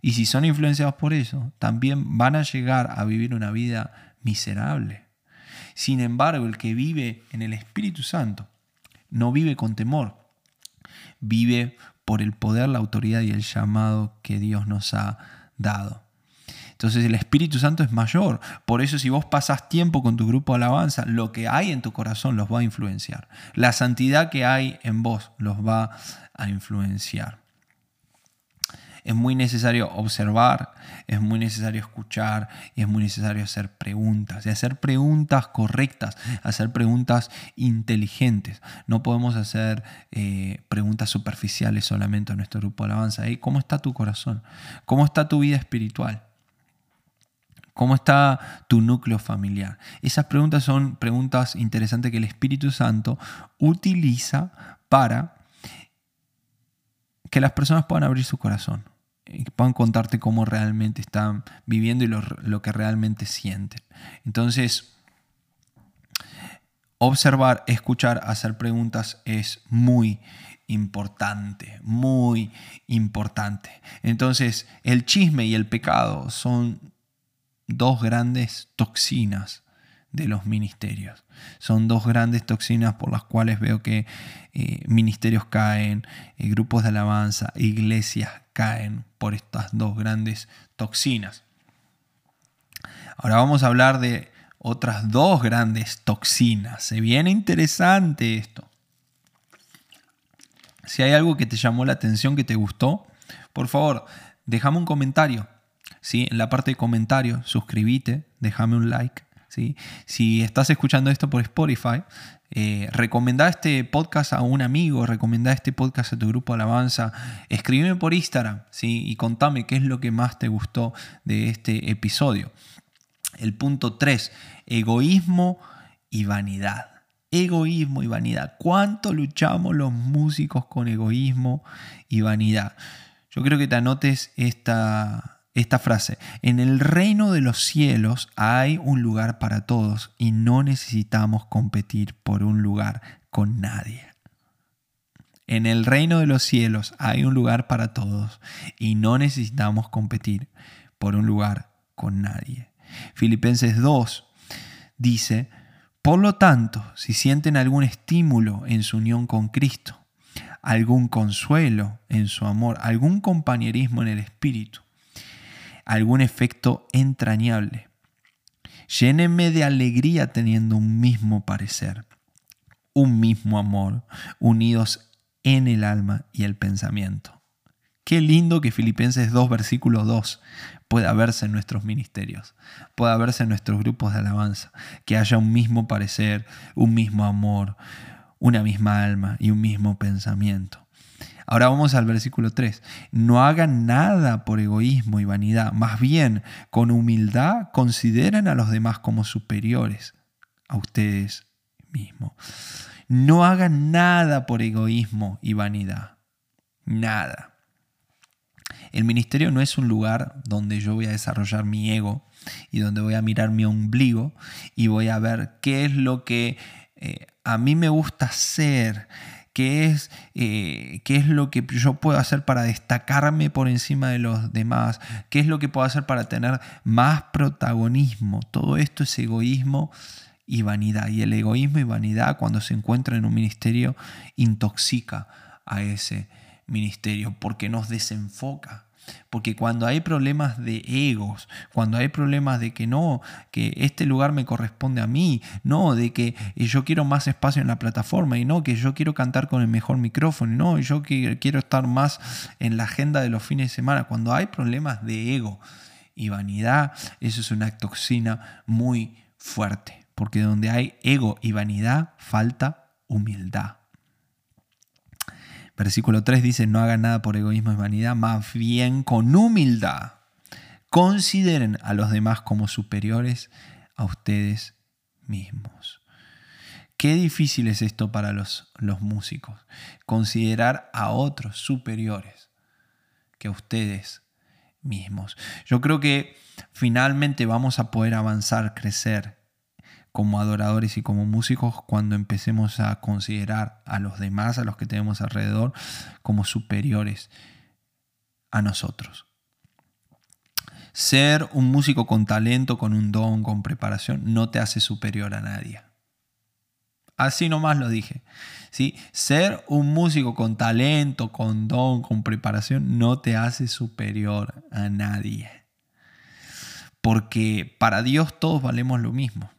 Y 0.00 0.12
si 0.12 0.24
son 0.24 0.44
influenciados 0.44 0.94
por 0.94 1.12
eso, 1.12 1.52
también 1.58 2.16
van 2.16 2.36
a 2.36 2.42
llegar 2.42 2.94
a 2.96 3.04
vivir 3.04 3.34
una 3.34 3.50
vida 3.50 4.14
miserable. 4.22 5.04
Sin 5.74 6.00
embargo, 6.00 6.46
el 6.46 6.56
que 6.56 6.74
vive 6.74 7.22
en 7.32 7.42
el 7.42 7.52
Espíritu 7.52 8.02
Santo 8.02 8.48
no 9.10 9.32
vive 9.32 9.56
con 9.56 9.74
temor, 9.74 10.16
vive 11.20 11.76
por 12.04 12.22
el 12.22 12.32
poder, 12.32 12.68
la 12.68 12.78
autoridad 12.78 13.20
y 13.20 13.30
el 13.30 13.42
llamado 13.42 14.16
que 14.22 14.38
Dios 14.38 14.66
nos 14.66 14.94
ha 14.94 15.18
dado. 15.58 16.04
Entonces 16.70 17.04
el 17.04 17.16
Espíritu 17.16 17.58
Santo 17.58 17.82
es 17.82 17.90
mayor. 17.90 18.38
Por 18.64 18.82
eso 18.82 19.00
si 19.00 19.08
vos 19.08 19.24
pasás 19.24 19.68
tiempo 19.68 20.00
con 20.04 20.16
tu 20.16 20.28
grupo 20.28 20.52
de 20.52 20.64
alabanza, 20.64 21.04
lo 21.06 21.32
que 21.32 21.48
hay 21.48 21.72
en 21.72 21.82
tu 21.82 21.92
corazón 21.92 22.36
los 22.36 22.52
va 22.52 22.60
a 22.60 22.62
influenciar. 22.62 23.28
La 23.54 23.72
santidad 23.72 24.30
que 24.30 24.44
hay 24.44 24.78
en 24.84 25.02
vos 25.02 25.32
los 25.38 25.66
va 25.66 25.90
a 26.34 26.48
influenciar 26.48 27.47
es 29.08 29.14
muy 29.14 29.34
necesario 29.34 29.90
observar, 29.94 30.74
es 31.06 31.18
muy 31.18 31.38
necesario 31.38 31.80
escuchar 31.80 32.50
y 32.74 32.82
es 32.82 32.88
muy 32.88 33.02
necesario 33.02 33.42
hacer 33.42 33.72
preguntas. 33.72 34.44
Y 34.44 34.50
hacer 34.50 34.80
preguntas 34.80 35.46
correctas, 35.48 36.18
hacer 36.42 36.72
preguntas 36.72 37.30
inteligentes. 37.56 38.60
No 38.86 39.02
podemos 39.02 39.34
hacer 39.34 39.82
eh, 40.10 40.60
preguntas 40.68 41.08
superficiales 41.08 41.86
solamente 41.86 42.34
a 42.34 42.36
nuestro 42.36 42.60
grupo 42.60 42.84
de 42.84 42.92
alabanza. 42.92 43.22
¿Cómo 43.40 43.58
está 43.58 43.78
tu 43.78 43.94
corazón? 43.94 44.42
¿Cómo 44.84 45.06
está 45.06 45.26
tu 45.26 45.38
vida 45.38 45.56
espiritual? 45.56 46.24
¿Cómo 47.72 47.94
está 47.94 48.66
tu 48.68 48.82
núcleo 48.82 49.18
familiar? 49.18 49.78
Esas 50.02 50.26
preguntas 50.26 50.64
son 50.64 50.96
preguntas 50.96 51.56
interesantes 51.56 52.10
que 52.10 52.18
el 52.18 52.24
Espíritu 52.24 52.70
Santo 52.70 53.18
utiliza 53.56 54.52
para 54.90 55.34
que 57.30 57.40
las 57.40 57.52
personas 57.52 57.86
puedan 57.86 58.04
abrir 58.04 58.26
su 58.26 58.36
corazón 58.36 58.84
que 59.28 59.50
puedan 59.50 59.72
contarte 59.72 60.18
cómo 60.18 60.44
realmente 60.44 61.00
están 61.00 61.44
viviendo 61.66 62.04
y 62.04 62.08
lo, 62.08 62.62
que 62.62 62.72
realmente 62.72 63.26
sienten. 63.26 63.82
Entonces, 64.24 64.94
observar, 66.98 67.64
escuchar, 67.66 68.20
hacer 68.24 68.56
preguntas 68.56 69.20
es 69.24 69.62
muy 69.68 70.20
importante, 70.66 71.78
muy 71.82 72.52
importante. 72.86 73.70
Entonces, 74.02 74.66
el 74.82 75.04
chisme 75.04 75.46
y 75.46 75.54
el 75.54 75.66
pecado 75.66 76.30
son 76.30 76.80
dos 77.66 78.02
grandes 78.02 78.68
toxinas 78.76 79.62
de 80.12 80.28
los 80.28 80.46
ministerios. 80.46 81.24
Son 81.58 81.88
dos 81.88 82.06
grandes 82.06 82.44
toxinas 82.44 82.94
por 82.94 83.12
las 83.12 83.24
cuales 83.24 83.60
veo 83.60 83.82
que 83.82 84.06
eh, 84.54 84.80
ministerios 84.86 85.44
caen, 85.44 86.06
eh, 86.38 86.48
grupos 86.48 86.82
de 86.82 86.90
alabanza, 86.90 87.52
iglesias 87.56 88.30
caen 88.52 89.04
por 89.18 89.34
estas 89.34 89.68
dos 89.76 89.96
grandes 89.96 90.48
toxinas. 90.76 91.44
Ahora 93.16 93.36
vamos 93.36 93.62
a 93.62 93.66
hablar 93.66 94.00
de 94.00 94.30
otras 94.58 95.10
dos 95.10 95.42
grandes 95.42 96.00
toxinas. 96.04 96.82
Se 96.82 97.00
viene 97.00 97.30
interesante 97.30 98.36
esto. 98.36 98.68
Si 100.84 101.02
hay 101.02 101.12
algo 101.12 101.36
que 101.36 101.46
te 101.46 101.56
llamó 101.56 101.84
la 101.84 101.92
atención, 101.92 102.34
que 102.34 102.44
te 102.44 102.54
gustó, 102.54 103.06
por 103.52 103.68
favor, 103.68 104.06
déjame 104.46 104.78
un 104.78 104.86
comentario. 104.86 105.46
¿sí? 106.00 106.26
En 106.30 106.38
la 106.38 106.48
parte 106.48 106.70
de 106.70 106.76
comentarios, 106.76 107.46
suscríbete, 107.46 108.24
déjame 108.40 108.76
un 108.76 108.88
like 108.88 109.27
si 110.06 110.42
estás 110.42 110.70
escuchando 110.70 111.10
esto 111.10 111.30
por 111.30 111.42
Spotify, 111.42 112.02
eh, 112.50 112.88
recomendá 112.92 113.48
este 113.48 113.84
podcast 113.84 114.32
a 114.32 114.40
un 114.40 114.62
amigo, 114.62 115.04
recomendá 115.04 115.52
este 115.52 115.72
podcast 115.72 116.14
a 116.14 116.18
tu 116.18 116.28
grupo 116.28 116.54
alabanza, 116.54 117.12
escríbeme 117.50 117.96
por 117.96 118.14
Instagram 118.14 118.62
¿sí? 118.70 119.02
y 119.06 119.16
contame 119.16 119.66
qué 119.66 119.76
es 119.76 119.82
lo 119.82 120.00
que 120.00 120.10
más 120.10 120.38
te 120.38 120.48
gustó 120.48 120.94
de 121.24 121.50
este 121.50 121.90
episodio. 121.90 122.50
El 123.38 123.54
punto 123.54 123.94
3, 123.94 124.32
egoísmo 124.66 125.58
y 126.10 126.24
vanidad. 126.24 126.86
Egoísmo 127.30 128.02
y 128.02 128.06
vanidad. 128.06 128.54
¿Cuánto 128.58 129.12
luchamos 129.12 129.76
los 129.76 129.92
músicos 129.92 130.64
con 130.66 130.88
egoísmo 130.88 131.62
y 132.08 132.22
vanidad? 132.22 132.74
Yo 133.30 133.42
creo 133.42 133.58
que 133.58 133.68
te 133.68 133.76
anotes 133.76 134.32
esta, 134.36 135.37
esta 135.58 135.78
frase, 135.78 136.18
en 136.42 136.60
el 136.60 136.80
reino 136.80 137.32
de 137.32 137.40
los 137.40 137.64
cielos 137.64 138.28
hay 138.36 138.78
un 138.78 139.02
lugar 139.02 139.38
para 139.38 139.62
todos 139.62 140.12
y 140.18 140.32
no 140.32 140.62
necesitamos 140.62 141.46
competir 141.46 142.14
por 142.14 142.42
un 142.42 142.62
lugar 142.62 143.02
con 143.30 143.60
nadie. 143.60 144.06
En 145.46 145.64
el 145.64 145.86
reino 145.86 146.18
de 146.18 146.26
los 146.26 146.42
cielos 146.42 146.94
hay 146.98 147.24
un 147.24 147.34
lugar 147.34 147.66
para 147.66 147.94
todos 147.94 148.40
y 148.78 148.94
no 148.94 149.16
necesitamos 149.18 149.88
competir 149.88 150.48
por 150.98 151.16
un 151.16 151.26
lugar 151.26 151.70
con 151.94 152.20
nadie. 152.20 152.70
Filipenses 153.14 153.76
2 153.78 154.24
dice, 154.98 155.48
por 156.02 156.18
lo 156.18 156.36
tanto, 156.36 156.84
si 156.96 157.12
sienten 157.12 157.56
algún 157.56 157.82
estímulo 157.82 158.64
en 158.66 158.82
su 158.82 158.98
unión 158.98 159.26
con 159.26 159.48
Cristo, 159.48 159.98
algún 160.62 161.08
consuelo 161.08 161.98
en 162.08 162.28
su 162.28 162.44
amor, 162.44 162.78
algún 162.80 163.20
compañerismo 163.20 164.02
en 164.02 164.08
el 164.08 164.18
Espíritu, 164.18 164.80
algún 165.88 166.20
efecto 166.20 166.86
entrañable. 166.92 167.88
Llénenme 169.00 169.50
de 169.50 169.64
alegría 169.64 170.32
teniendo 170.32 170.76
un 170.76 171.00
mismo 171.00 171.44
parecer, 171.44 172.04
un 172.92 173.18
mismo 173.18 173.58
amor, 173.58 174.04
unidos 174.38 175.10
en 175.42 175.66
el 175.66 175.82
alma 175.84 176.26
y 176.32 176.44
el 176.44 176.56
pensamiento. 176.56 177.42
Qué 178.04 178.20
lindo 178.20 178.60
que 178.60 178.70
Filipenses 178.70 179.32
2, 179.32 179.48
versículo 179.48 180.04
2 180.04 180.40
pueda 180.88 181.12
verse 181.14 181.46
en 181.46 181.52
nuestros 181.52 181.84
ministerios, 181.84 182.54
pueda 182.94 183.16
verse 183.16 183.42
en 183.42 183.48
nuestros 183.48 183.78
grupos 183.78 184.12
de 184.12 184.20
alabanza, 184.20 184.72
que 185.04 185.16
haya 185.16 185.38
un 185.38 185.52
mismo 185.52 185.88
parecer, 185.88 186.46
un 186.74 186.94
mismo 186.94 187.24
amor, 187.24 187.76
una 188.38 188.62
misma 188.62 189.04
alma 189.04 189.36
y 189.38 189.50
un 189.50 189.60
mismo 189.60 189.98
pensamiento. 189.98 190.87
Ahora 191.50 191.70
vamos 191.70 191.94
al 191.94 192.04
versículo 192.04 192.50
3. 192.50 192.82
No 193.10 193.42
hagan 193.42 193.86
nada 193.86 194.44
por 194.44 194.60
egoísmo 194.60 195.18
y 195.18 195.24
vanidad, 195.24 195.72
más 195.72 195.98
bien 195.98 196.42
con 196.68 196.90
humildad 196.90 197.70
consideren 197.72 198.48
a 198.48 198.54
los 198.54 198.70
demás 198.70 198.98
como 198.98 199.24
superiores 199.24 200.12
a 200.68 200.76
ustedes 200.76 201.46
mismos. 201.90 202.32
No 203.08 203.46
hagan 203.46 203.90
nada 203.90 204.44
por 204.44 204.60
egoísmo 204.60 205.38
y 205.40 205.54
vanidad. 205.54 206.18
Nada. 206.84 207.54
El 208.92 209.04
ministerio 209.04 209.50
no 209.50 209.62
es 209.62 209.78
un 209.78 209.88
lugar 209.88 210.42
donde 210.44 210.80
yo 210.80 210.96
voy 210.96 211.06
a 211.06 211.12
desarrollar 211.12 211.64
mi 211.64 211.90
ego 211.92 212.28
y 212.70 212.80
donde 212.80 213.00
voy 213.00 213.14
a 213.14 213.22
mirar 213.22 213.50
mi 213.50 213.64
ombligo 213.64 214.34
y 214.76 214.88
voy 214.88 215.08
a 215.08 215.18
ver 215.18 215.52
qué 215.62 215.86
es 215.86 215.94
lo 215.94 216.24
que 216.26 216.58
eh, 216.96 217.26
a 217.42 217.56
mí 217.56 217.74
me 217.74 217.88
gusta 217.88 218.26
hacer, 218.26 219.08
qué 219.58 219.86
es, 219.86 220.08
eh, 220.36 221.00
qué 221.02 221.16
es 221.16 221.26
lo 221.26 221.50
que 221.50 221.66
yo 221.68 221.94
puedo 221.94 222.16
hacer 222.16 222.44
para 222.44 222.62
destacarme 222.62 223.50
por 223.50 223.66
encima 223.66 224.08
de 224.08 224.20
los 224.20 224.52
demás, 224.52 225.00
qué 225.30 225.40
es 225.40 225.48
lo 225.48 225.58
que 225.58 225.68
puedo 225.68 225.84
hacer 225.84 226.06
para 226.06 226.28
tener 226.28 226.60
más 226.84 227.24
protagonismo. 227.32 228.38
Todo 228.52 228.76
esto 228.76 229.02
es 229.02 229.18
egoísmo 229.18 229.90
y 230.46 230.62
vanidad. 230.62 231.08
Y 231.08 231.22
el 231.22 231.32
egoísmo 231.32 231.80
y 231.80 231.82
vanidad 231.82 232.36
cuando 232.36 232.60
se 232.60 232.72
encuentra 232.72 233.16
en 233.16 233.24
un 233.24 233.34
ministerio 233.34 233.96
intoxica 234.36 235.26
a 235.66 235.82
ese 235.82 236.28
ministerio 236.68 237.34
porque 237.40 237.68
nos 237.68 237.88
desenfoca 237.88 238.84
porque 239.30 239.56
cuando 239.56 239.86
hay 239.86 240.00
problemas 240.00 240.62
de 240.62 240.82
egos, 240.86 241.48
cuando 241.72 241.98
hay 241.98 242.08
problemas 242.08 242.60
de 242.60 242.72
que 242.72 242.86
no, 242.86 243.20
que 243.50 243.72
este 243.76 244.06
lugar 244.06 244.32
me 244.32 244.44
corresponde 244.44 245.00
a 245.00 245.06
mí, 245.06 245.42
no, 245.62 245.94
de 245.94 246.12
que 246.12 246.34
yo 246.56 246.84
quiero 246.84 247.04
más 247.04 247.26
espacio 247.26 247.62
en 247.62 247.68
la 247.68 247.78
plataforma 247.78 248.38
y 248.38 248.44
no, 248.44 248.62
que 248.62 248.76
yo 248.76 248.94
quiero 248.94 249.14
cantar 249.14 249.48
con 249.48 249.62
el 249.62 249.68
mejor 249.68 249.98
micrófono, 249.98 250.52
y 250.52 250.56
no, 250.56 250.78
yo 250.78 251.02
quiero 251.02 251.58
estar 251.58 251.86
más 251.86 252.20
en 252.58 252.76
la 252.76 252.84
agenda 252.84 253.20
de 253.20 253.30
los 253.30 253.42
fines 253.42 253.70
de 253.70 253.74
semana, 253.74 254.04
cuando 254.04 254.32
hay 254.34 254.46
problemas 254.46 255.04
de 255.04 255.36
ego 255.36 255.60
y 256.14 256.30
vanidad, 256.30 256.92
eso 257.20 257.40
es 257.40 257.50
una 257.50 257.70
toxina 257.78 258.62
muy 258.66 259.16
fuerte, 259.36 260.06
porque 260.14 260.42
donde 260.42 260.70
hay 260.70 260.94
ego 261.02 261.38
y 261.40 261.52
vanidad 261.52 262.14
falta 262.18 262.90
humildad. 263.06 263.76
Versículo 265.78 266.24
3 266.24 266.42
dice, 266.42 266.66
no 266.66 266.80
hagan 266.80 267.02
nada 267.02 267.22
por 267.22 267.36
egoísmo 267.36 267.70
y 267.70 267.76
vanidad, 267.76 268.16
más 268.16 268.52
bien 268.52 269.04
con 269.04 269.34
humildad. 269.36 270.14
Consideren 270.90 271.78
a 271.82 271.94
los 271.94 272.10
demás 272.10 272.40
como 272.40 272.66
superiores 272.66 273.48
a 273.94 274.04
ustedes 274.04 274.74
mismos. 275.22 276.02
Qué 276.96 277.14
difícil 277.14 277.68
es 277.68 277.80
esto 277.80 278.10
para 278.10 278.32
los, 278.32 278.72
los 278.74 279.00
músicos, 279.00 279.60
considerar 280.04 280.90
a 280.92 281.10
otros 281.10 281.58
superiores 281.58 282.50
que 283.38 283.46
a 283.46 283.52
ustedes 283.52 284.22
mismos. 284.82 285.36
Yo 285.64 285.80
creo 285.80 286.00
que 286.00 286.36
finalmente 286.72 287.46
vamos 287.46 287.78
a 287.78 287.92
poder 287.92 288.14
avanzar, 288.14 288.74
crecer 288.74 289.38
como 290.18 290.40
adoradores 290.40 290.96
y 290.96 291.02
como 291.02 291.26
músicos 291.26 291.80
cuando 291.86 292.16
empecemos 292.16 292.80
a 292.80 292.98
considerar 292.98 293.82
a 293.86 294.00
los 294.00 294.18
demás, 294.18 294.58
a 294.58 294.64
los 294.64 294.76
que 294.76 294.84
tenemos 294.84 295.20
alrededor, 295.20 295.72
como 296.22 296.42
superiores 296.42 297.30
a 298.50 298.60
nosotros. 298.60 299.26
Ser 300.92 301.48
un 301.52 301.66
músico 301.66 302.08
con 302.08 302.26
talento, 302.26 302.78
con 302.78 302.94
un 302.94 303.12
don, 303.12 303.44
con 303.44 303.62
preparación, 303.62 304.34
no 304.34 304.50
te 304.50 304.58
hace 304.58 304.80
superior 304.80 305.36
a 305.36 305.40
nadie. 305.40 305.82
Así 307.16 307.48
nomás 307.48 307.76
lo 307.76 307.88
dije. 307.88 308.24
¿sí? 308.72 308.96
Ser 309.12 309.64
un 309.68 309.94
músico 309.94 310.34
con 310.34 310.56
talento, 310.56 311.30
con 311.30 311.68
don, 311.68 312.02
con 312.02 312.24
preparación, 312.24 312.98
no 312.98 313.20
te 313.20 313.36
hace 313.36 313.68
superior 313.68 314.64
a 314.72 314.88
nadie. 314.88 315.48
Porque 317.00 317.76
para 317.78 318.02
Dios 318.02 318.40
todos 318.40 318.60
valemos 318.60 318.98
lo 318.98 319.12
mismo. 319.12 319.52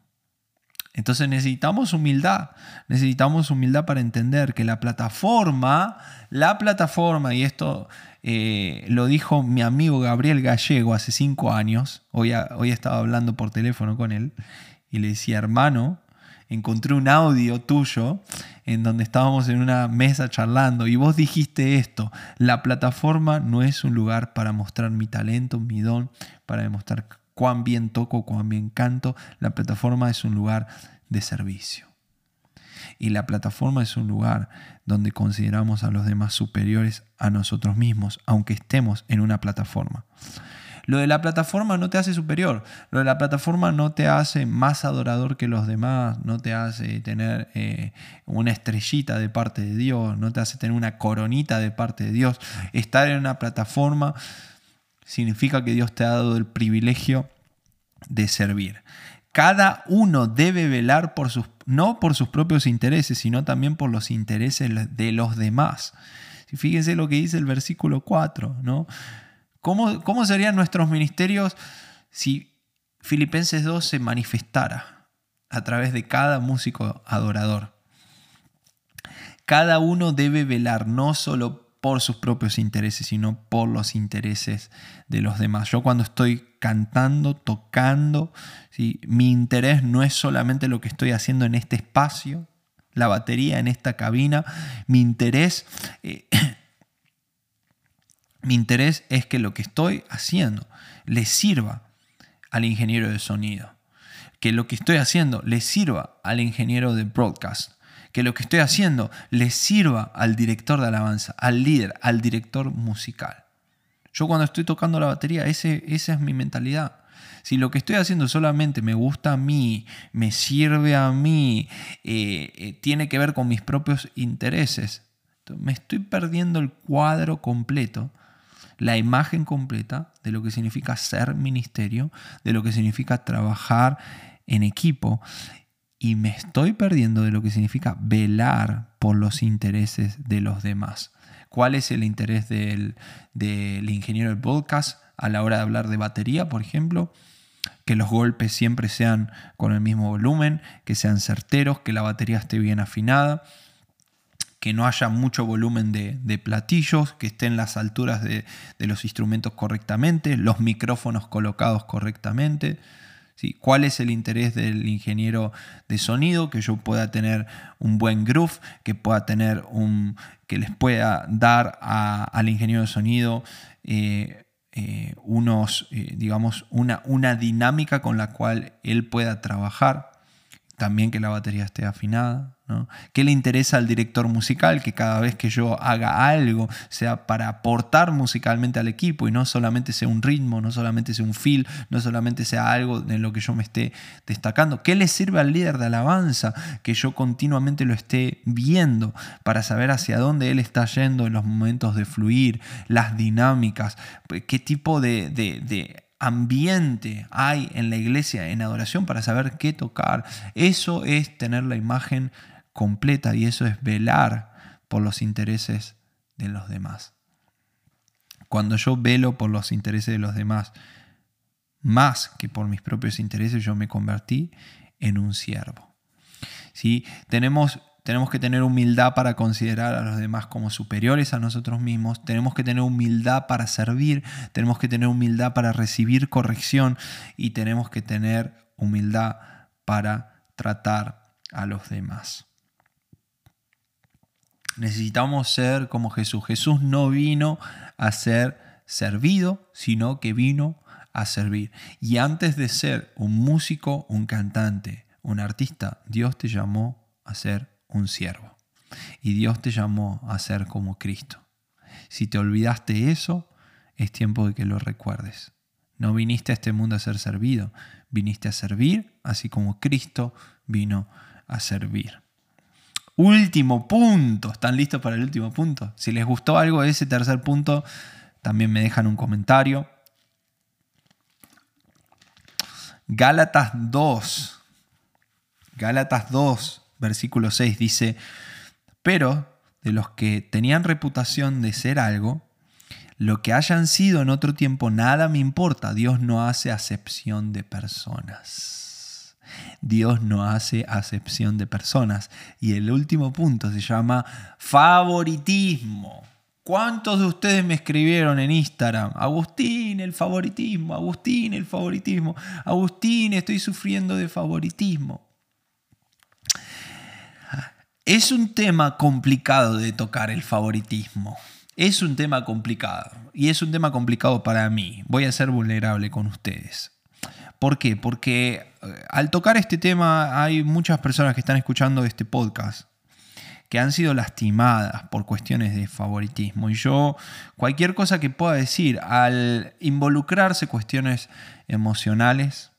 Entonces 1.00 1.30
necesitamos 1.30 1.94
humildad, 1.94 2.50
necesitamos 2.90 3.52
humildad 3.52 3.86
para 3.86 4.02
entender 4.02 4.54
que 4.54 4.66
la 4.66 4.82
plataforma, 4.82 5.98
la 6.30 6.58
plataforma, 6.58 7.34
y 7.34 7.44
esto 7.44 7.88
eh, 8.22 8.84
lo 8.90 9.06
dijo 9.06 9.42
mi 9.42 9.62
amigo 9.62 10.02
Gabriel 10.02 10.42
Gallego 10.42 10.94
hace 10.94 11.14
cinco 11.14 11.54
años, 11.54 12.04
hoy, 12.12 12.34
hoy 12.58 12.72
estaba 12.72 12.98
hablando 12.98 13.38
por 13.38 13.50
teléfono 13.50 13.96
con 13.96 14.12
él, 14.12 14.34
y 14.92 15.00
le 15.00 15.08
decía, 15.08 15.38
hermano, 15.38 16.02
encontré 16.50 16.94
un 16.94 17.08
audio 17.08 17.62
tuyo 17.62 18.20
en 18.66 18.84
donde 18.84 19.04
estábamos 19.04 19.48
en 19.48 19.62
una 19.62 19.88
mesa 19.88 20.28
charlando 20.28 20.86
y 20.86 20.98
vos 20.98 21.16
dijiste 21.16 21.78
esto, 21.78 22.12
la 22.38 22.62
plataforma 22.62 23.40
no 23.40 23.64
es 23.64 23.86
un 23.86 23.94
lugar 23.94 24.34
para 24.34 24.52
mostrar 24.52 24.92
mi 24.92 25.08
talento, 25.08 25.62
mi 25.62 25.80
don, 25.80 26.12
para 26.46 26.64
demostrar 26.64 27.08
cuán 27.40 27.64
bien 27.64 27.90
toco, 27.90 28.26
cuán 28.26 28.50
bien 28.50 28.70
canto. 28.70 29.16
La 29.40 29.52
plataforma 29.52 30.10
es 30.10 30.26
un 30.26 30.36
lugar 30.36 30.68
de 31.08 31.22
servicio. 31.22 31.88
Y 32.98 33.12
la 33.12 33.26
plataforma 33.26 33.82
es 33.82 33.96
un 33.96 34.10
lugar 34.10 34.50
donde 34.86 35.14
consideramos 35.14 35.86
a 35.86 35.90
los 35.90 36.06
demás 36.06 36.34
superiores 36.34 37.06
a 37.18 37.30
nosotros 37.30 37.78
mismos, 37.78 38.20
aunque 38.26 38.52
estemos 38.52 39.06
en 39.08 39.22
una 39.22 39.40
plataforma. 39.40 40.04
Lo 40.86 40.98
de 40.98 41.08
la 41.08 41.22
plataforma 41.22 41.78
no 41.78 41.90
te 41.90 41.98
hace 41.98 42.14
superior, 42.14 42.66
lo 42.92 43.00
de 43.00 43.06
la 43.06 43.18
plataforma 43.18 43.72
no 43.72 43.94
te 43.94 44.10
hace 44.10 44.46
más 44.46 44.84
adorador 44.84 45.38
que 45.38 45.48
los 45.48 45.66
demás, 45.66 46.18
no 46.26 46.40
te 46.40 46.54
hace 46.54 47.00
tener 47.00 47.50
eh, 47.54 47.94
una 48.26 48.52
estrellita 48.52 49.18
de 49.18 49.30
parte 49.30 49.62
de 49.62 49.78
Dios, 49.78 50.18
no 50.18 50.34
te 50.34 50.42
hace 50.42 50.58
tener 50.58 50.76
una 50.76 50.98
coronita 50.98 51.60
de 51.60 51.72
parte 51.72 52.04
de 52.04 52.12
Dios. 52.12 52.42
Estar 52.74 53.08
en 53.08 53.18
una 53.18 53.40
plataforma 53.40 54.14
significa 55.10 55.66
que 55.66 55.74
Dios 55.74 55.96
te 55.96 56.04
ha 56.04 56.10
dado 56.10 56.38
el 56.38 56.46
privilegio 56.46 57.28
de 58.10 58.28
servir. 58.28 58.84
Cada 59.32 59.84
uno 59.88 60.28
debe 60.28 60.68
velar 60.68 61.16
por 61.16 61.32
sus, 61.32 61.46
no 61.66 62.00
por 62.00 62.14
sus 62.14 62.30
propios 62.30 62.68
intereses, 62.68 63.18
sino 63.18 63.44
también 63.44 63.76
por 63.76 63.90
los 63.90 64.12
intereses 64.12 64.70
de 64.96 65.12
los 65.12 65.36
demás. 65.36 65.94
Fíjense 66.54 66.96
lo 66.96 67.08
que 67.08 67.16
dice 67.16 67.40
el 67.40 67.46
versículo 67.46 68.02
4, 68.02 68.58
¿no? 68.62 68.86
¿Cómo, 69.62 70.04
¿Cómo 70.04 70.26
serían 70.26 70.56
nuestros 70.56 70.88
ministerios 70.92 71.58
si 72.12 72.54
Filipenses 73.00 73.64
2 73.64 73.84
se 73.84 73.98
manifestara 73.98 75.08
a 75.50 75.64
través 75.64 75.92
de 75.92 76.08
cada 76.08 76.40
músico 76.40 77.02
adorador? 77.08 77.74
Cada 79.46 79.80
uno 79.80 80.12
debe 80.12 80.44
velar 80.44 80.88
no 80.88 81.16
solo 81.16 81.69
por 81.82 82.02
sus 82.02 82.18
propios 82.18 82.60
intereses, 82.60 83.08
sino 83.08 83.42
por 83.50 83.70
los 83.70 83.96
intereses 83.96 84.70
de 85.08 85.22
los 85.22 85.40
demás. 85.40 85.72
Yo 85.72 85.82
cuando 85.82 86.04
estoy 86.04 86.46
cantando, 86.60 87.36
tocando, 87.36 88.34
mi 89.08 89.32
interés 89.32 89.84
no 89.84 90.04
es 90.04 90.14
solamente 90.14 90.68
lo 90.68 90.82
que 90.82 90.90
estoy 90.90 91.12
haciendo 91.12 91.46
en 91.46 91.56
este 91.56 91.78
espacio, 91.78 92.48
la 92.94 93.08
batería 93.08 93.60
en 93.60 93.68
esta 93.68 93.94
cabina, 93.94 94.46
mi 94.88 95.00
interés, 95.00 95.66
eh, 96.04 96.28
mi 98.42 98.56
interés 98.56 99.04
es 99.10 99.26
que 99.26 99.40
lo 99.40 99.54
que 99.54 99.62
estoy 99.62 100.04
haciendo 100.10 100.68
le 101.06 101.26
sirva 101.26 101.84
al 102.52 102.66
ingeniero 102.66 103.10
de 103.10 103.20
sonido, 103.20 103.74
que 104.40 104.52
lo 104.52 104.68
que 104.68 104.76
estoy 104.76 104.98
haciendo 104.98 105.42
le 105.46 105.62
sirva 105.62 106.20
al 106.24 106.42
ingeniero 106.42 106.94
de 106.94 107.04
broadcast, 107.04 107.79
que 108.12 108.24
lo 108.24 108.34
que 108.34 108.44
estoy 108.44 108.60
haciendo 108.60 109.12
le 109.30 109.50
sirva 109.50 110.12
al 110.16 110.36
director 110.36 110.82
de 110.82 110.88
alabanza, 110.88 111.36
al 111.38 111.64
líder, 111.64 111.94
al 112.02 112.22
director 112.22 112.72
musical. 112.72 113.46
Yo 114.14 114.28
cuando 114.28 114.46
estoy 114.46 114.64
tocando 114.64 115.00
la 115.00 115.08
batería, 115.08 115.46
ese, 115.46 115.84
esa 115.88 116.14
es 116.14 116.20
mi 116.20 116.34
mentalidad. 116.34 116.96
Si 117.44 117.58
lo 117.58 117.72
que 117.72 117.78
estoy 117.78 117.96
haciendo 117.96 118.28
solamente 118.28 118.82
me 118.82 118.94
gusta 118.94 119.34
a 119.34 119.38
mí, 119.38 119.86
me 120.12 120.32
sirve 120.32 120.96
a 120.96 121.12
mí, 121.12 121.70
eh, 122.04 122.52
eh, 122.56 122.74
tiene 122.74 123.08
que 123.08 123.20
ver 123.20 123.34
con 123.34 123.48
mis 123.48 123.62
propios 123.62 124.10
intereses, 124.16 125.04
me 125.58 125.72
estoy 125.72 126.00
perdiendo 126.00 126.60
el 126.60 126.70
cuadro 126.72 127.42
completo, 127.42 128.12
la 128.78 128.98
imagen 128.98 129.46
completa 129.46 130.14
de 130.24 130.32
lo 130.32 130.44
que 130.44 130.52
significa 130.52 130.96
ser 130.96 131.36
ministerio, 131.36 132.12
de 132.44 132.54
lo 132.54 132.64
que 132.64 132.72
significa 132.72 133.26
trabajar 133.26 133.98
en 134.48 134.64
equipo 134.64 135.22
y 136.00 136.16
me 136.16 136.30
estoy 136.30 136.72
perdiendo 136.72 137.24
de 137.24 137.32
lo 137.32 137.42
que 137.42 137.52
significa 137.52 137.98
velar 138.00 138.88
por 139.00 139.18
los 139.18 139.44
intereses 139.44 140.30
de 140.30 140.40
los 140.40 140.64
demás. 140.64 141.12
¿Cuál 141.50 141.76
es 141.76 141.92
el 141.92 142.06
interés 142.06 142.48
del, 142.48 142.96
ingeniero 143.36 144.30
del 144.30 144.40
podcast 144.40 145.02
a 145.18 145.28
la 145.28 145.44
hora 145.44 145.58
de 145.58 145.64
hablar 145.64 145.90
de 145.90 145.98
batería, 145.98 146.48
por 146.48 146.62
ejemplo? 146.62 147.12
Que 147.86 147.98
los 147.98 148.10
golpes 148.10 148.54
siempre 148.54 148.88
sean 148.88 149.32
con 149.58 149.74
el 149.74 149.82
mismo 149.82 150.10
volumen, 150.10 150.62
que 150.86 150.96
sean 150.96 151.20
certeros, 151.20 151.82
que 151.82 151.92
la 151.92 152.02
batería 152.02 152.38
esté 152.38 152.60
bien 152.60 152.80
afinada, 152.80 153.44
que 154.62 154.74
no 154.74 154.88
haya 154.88 155.10
mucho 155.10 155.46
volumen 155.46 155.92
de, 155.92 156.18
de 156.24 156.38
platillos, 156.38 157.14
que 157.14 157.28
estén 157.28 157.58
las 157.58 157.76
alturas 157.76 158.24
de, 158.24 158.46
de 158.78 158.88
los 158.88 159.04
instrumentos 159.04 159.54
correctamente, 159.54 160.38
los 160.38 160.62
micrófonos 160.62 161.28
colocados 161.28 161.84
correctamente. 161.86 162.80
¿Cuál 163.60 163.84
es 163.84 164.00
el 164.00 164.12
interés 164.12 164.54
del 164.54 164.88
ingeniero 164.88 165.52
de 165.88 165.98
sonido? 165.98 166.50
Que 166.50 166.62
yo 166.62 166.78
pueda 166.78 167.12
tener 167.12 167.48
un 167.80 167.98
buen 167.98 168.26
groove, 168.26 168.60
que 168.84 168.96
pueda 168.96 169.26
tener 169.26 169.64
un. 169.72 170.18
que 170.48 170.58
les 170.58 170.72
pueda 170.72 171.26
dar 171.30 171.78
al 171.82 172.50
ingeniero 172.50 172.82
de 172.82 172.88
sonido 172.88 173.44
eh, 173.84 174.44
eh, 174.74 175.14
unos, 175.24 175.88
eh, 175.92 176.14
digamos, 176.16 176.66
una, 176.70 177.02
una 177.06 177.36
dinámica 177.36 178.02
con 178.02 178.18
la 178.18 178.32
cual 178.32 178.74
él 178.84 179.08
pueda 179.08 179.42
trabajar. 179.42 180.12
También 180.78 181.12
que 181.12 181.20
la 181.20 181.30
batería 181.30 181.66
esté 181.66 181.86
afinada, 181.86 182.58
¿Qué 183.14 183.24
le 183.24 183.32
interesa 183.32 183.78
al 183.78 183.88
director 183.88 184.28
musical? 184.28 184.82
Que 184.82 184.94
cada 184.94 185.20
vez 185.20 185.36
que 185.36 185.50
yo 185.50 185.82
haga 185.82 186.28
algo 186.28 186.70
sea 186.90 187.26
para 187.26 187.48
aportar 187.48 188.12
musicalmente 188.12 188.80
al 188.80 188.88
equipo 188.88 189.28
y 189.28 189.32
no 189.32 189.46
solamente 189.46 189.94
sea 189.94 190.08
un 190.08 190.22
ritmo, 190.22 190.62
no 190.62 190.72
solamente 190.72 191.14
sea 191.14 191.26
un 191.26 191.34
feel, 191.34 191.68
no 191.90 192.00
solamente 192.00 192.46
sea 192.46 192.72
algo 192.72 193.04
en 193.10 193.22
lo 193.22 193.34
que 193.34 193.40
yo 193.40 193.56
me 193.56 193.64
esté 193.64 193.94
destacando. 194.28 194.84
¿Qué 194.84 194.96
le 194.96 195.08
sirve 195.08 195.40
al 195.40 195.52
líder 195.54 195.78
de 195.78 195.88
alabanza 195.88 196.54
que 196.84 196.94
yo 196.94 197.14
continuamente 197.14 197.86
lo 197.86 197.94
esté 197.94 198.42
viendo 198.46 199.14
para 199.44 199.64
saber 199.64 199.92
hacia 199.92 200.20
dónde 200.20 200.52
él 200.52 200.60
está 200.60 200.86
yendo 200.86 201.28
en 201.28 201.34
los 201.34 201.46
momentos 201.46 201.96
de 201.96 202.06
fluir, 202.06 202.62
las 202.88 203.18
dinámicas, 203.18 203.98
qué 204.48 204.60
tipo 204.60 205.02
de, 205.02 205.30
de 205.30 206.04
ambiente 206.20 207.26
hay 207.32 207.72
en 207.74 207.90
la 207.90 207.96
iglesia 207.96 208.50
en 208.50 208.62
adoración 208.62 209.06
para 209.06 209.22
saber 209.22 209.54
qué 209.58 209.74
tocar. 209.74 210.26
Eso 210.54 211.06
es 211.06 211.38
tener 211.38 211.64
la 211.64 211.78
imagen 211.78 212.32
completa 212.80 213.36
y 213.36 213.44
eso 213.44 213.66
es 213.66 213.84
velar 213.84 214.80
por 214.88 215.02
los 215.02 215.22
intereses 215.22 215.98
de 216.38 216.48
los 216.48 216.70
demás. 216.70 217.14
Cuando 218.48 218.78
yo 218.78 218.96
velo 218.96 219.38
por 219.38 219.50
los 219.50 219.74
intereses 219.74 220.14
de 220.14 220.18
los 220.18 220.34
demás, 220.34 220.72
más 221.82 222.30
que 222.40 222.48
por 222.48 222.70
mis 222.70 222.82
propios 222.82 223.20
intereses, 223.20 223.66
yo 223.66 223.76
me 223.76 223.90
convertí 223.90 224.52
en 224.98 225.18
un 225.18 225.34
siervo. 225.34 225.94
¿Sí? 226.72 227.06
Tenemos, 227.28 227.82
tenemos 228.06 228.30
que 228.30 228.40
tener 228.40 228.64
humildad 228.64 229.14
para 229.14 229.36
considerar 229.36 229.96
a 229.96 230.02
los 230.02 230.16
demás 230.16 230.48
como 230.48 230.70
superiores 230.70 231.34
a 231.34 231.40
nosotros 231.40 231.82
mismos, 231.82 232.24
tenemos 232.24 232.54
que 232.54 232.64
tener 232.64 232.82
humildad 232.82 233.46
para 233.48 233.68
servir, 233.68 234.24
tenemos 234.54 234.80
que 234.80 234.88
tener 234.88 235.10
humildad 235.10 235.54
para 235.54 235.74
recibir 235.74 236.30
corrección 236.30 236.98
y 237.36 237.50
tenemos 237.50 237.90
que 237.90 238.02
tener 238.02 238.72
humildad 238.78 239.36
para 239.84 240.46
tratar 240.56 241.36
a 241.52 241.66
los 241.66 241.90
demás. 241.90 242.49
Necesitamos 244.80 245.50
ser 245.50 245.90
como 245.90 246.10
Jesús. 246.10 246.46
Jesús 246.46 246.82
no 246.82 247.10
vino 247.10 247.60
a 247.98 248.14
ser 248.14 248.82
servido, 248.86 249.70
sino 249.74 250.22
que 250.22 250.32
vino 250.32 250.82
a 251.12 251.26
servir. 251.26 251.72
Y 252.00 252.18
antes 252.18 252.56
de 252.56 252.70
ser 252.70 253.12
un 253.18 253.36
músico, 253.36 254.06
un 254.08 254.26
cantante, 254.26 255.06
un 255.22 255.42
artista, 255.42 256.02
Dios 256.08 256.38
te 256.38 256.48
llamó 256.48 257.12
a 257.26 257.36
ser 257.36 257.78
un 257.90 258.08
siervo. 258.08 258.56
Y 259.22 259.34
Dios 259.34 259.62
te 259.62 259.72
llamó 259.72 260.22
a 260.30 260.40
ser 260.40 260.66
como 260.66 260.98
Cristo. 260.98 261.46
Si 262.08 262.28
te 262.28 262.38
olvidaste 262.38 263.12
eso, 263.12 263.50
es 263.98 264.14
tiempo 264.14 264.48
de 264.48 264.54
que 264.54 264.64
lo 264.64 264.80
recuerdes. 264.80 265.52
No 265.98 266.14
viniste 266.14 266.54
a 266.54 266.56
este 266.56 266.72
mundo 266.72 266.96
a 266.96 267.00
ser 267.00 267.20
servido, 267.20 267.74
viniste 268.10 268.48
a 268.48 268.54
servir, 268.54 269.20
así 269.24 269.50
como 269.50 269.82
Cristo 269.82 270.34
vino 270.66 271.10
a 271.48 271.60
servir. 271.60 272.29
Último 273.22 273.86
punto. 273.86 274.50
¿Están 274.50 274.78
listos 274.78 275.02
para 275.02 275.18
el 275.18 275.24
último 275.24 275.52
punto? 275.52 275.92
Si 275.98 276.14
les 276.14 276.24
gustó 276.24 276.58
algo 276.58 276.84
de 276.84 276.92
ese 276.92 277.06
tercer 277.06 277.42
punto, 277.42 277.84
también 278.42 278.72
me 278.72 278.80
dejan 278.80 279.08
un 279.08 279.18
comentario. 279.18 279.90
Gálatas 283.10 283.72
2. 283.74 284.62
Gálatas 285.76 286.32
2, 286.32 286.82
versículo 286.98 287.52
6 287.52 287.78
dice, 287.78 288.16
pero 289.02 289.60
de 289.82 289.92
los 289.92 290.12
que 290.12 290.40
tenían 290.40 290.86
reputación 290.86 291.62
de 291.62 291.74
ser 291.74 292.00
algo, 292.00 292.48
lo 293.18 293.42
que 293.42 293.52
hayan 293.52 293.88
sido 293.88 294.22
en 294.22 294.30
otro 294.30 294.54
tiempo, 294.54 294.92
nada 294.92 295.28
me 295.28 295.40
importa. 295.40 295.94
Dios 295.94 296.22
no 296.22 296.48
hace 296.48 296.72
acepción 296.72 297.52
de 297.52 297.66
personas. 297.66 298.89
Dios 299.82 300.22
no 300.22 300.44
hace 300.44 300.86
acepción 300.88 301.58
de 301.58 301.68
personas. 301.68 302.30
Y 302.60 302.74
el 302.74 302.92
último 302.92 303.34
punto 303.34 303.72
se 303.72 303.82
llama 303.82 304.26
favoritismo. 304.58 306.24
¿Cuántos 306.64 307.20
de 307.20 307.26
ustedes 307.26 307.66
me 307.66 307.74
escribieron 307.74 308.38
en 308.38 308.52
Instagram? 308.52 309.12
Agustín, 309.16 310.00
el 310.02 310.14
favoritismo, 310.14 310.94
Agustín, 310.94 311.56
el 311.56 311.66
favoritismo, 311.66 312.36
Agustín, 312.64 313.34
estoy 313.34 313.58
sufriendo 313.58 314.16
de 314.16 314.30
favoritismo. 314.30 315.28
Es 318.06 318.32
un 318.32 318.54
tema 318.54 318.98
complicado 318.98 319.78
de 319.78 319.94
tocar 319.94 320.30
el 320.30 320.44
favoritismo. 320.44 321.38
Es 321.76 322.02
un 322.02 322.16
tema 322.16 322.44
complicado 322.46 323.12
y 323.34 323.50
es 323.50 323.62
un 323.62 323.72
tema 323.72 323.92
complicado 323.92 324.44
para 324.44 324.70
mí. 324.70 325.04
Voy 325.08 325.26
a 325.26 325.32
ser 325.32 325.50
vulnerable 325.50 326.12
con 326.12 326.28
ustedes. 326.28 326.99
¿Por 327.60 327.78
qué? 327.78 327.96
Porque 327.96 328.66
eh, 328.82 329.06
al 329.10 329.30
tocar 329.30 329.58
este 329.58 329.78
tema 329.78 330.44
hay 330.44 330.64
muchas 330.64 331.00
personas 331.00 331.36
que 331.36 331.42
están 331.42 331.58
escuchando 331.58 332.04
este 332.06 332.26
podcast 332.26 332.90
que 333.70 333.78
han 333.78 333.92
sido 333.92 334.16
lastimadas 334.16 335.04
por 335.10 335.28
cuestiones 335.28 335.76
de 335.76 335.88
favoritismo. 335.88 336.72
Y 336.72 336.74
yo, 336.74 337.16
cualquier 337.56 337.94
cosa 337.94 338.20
que 338.20 338.32
pueda 338.32 338.56
decir, 338.56 339.00
al 339.04 339.74
involucrarse 339.80 340.66
cuestiones 340.66 341.30
emocionales, 341.68 342.72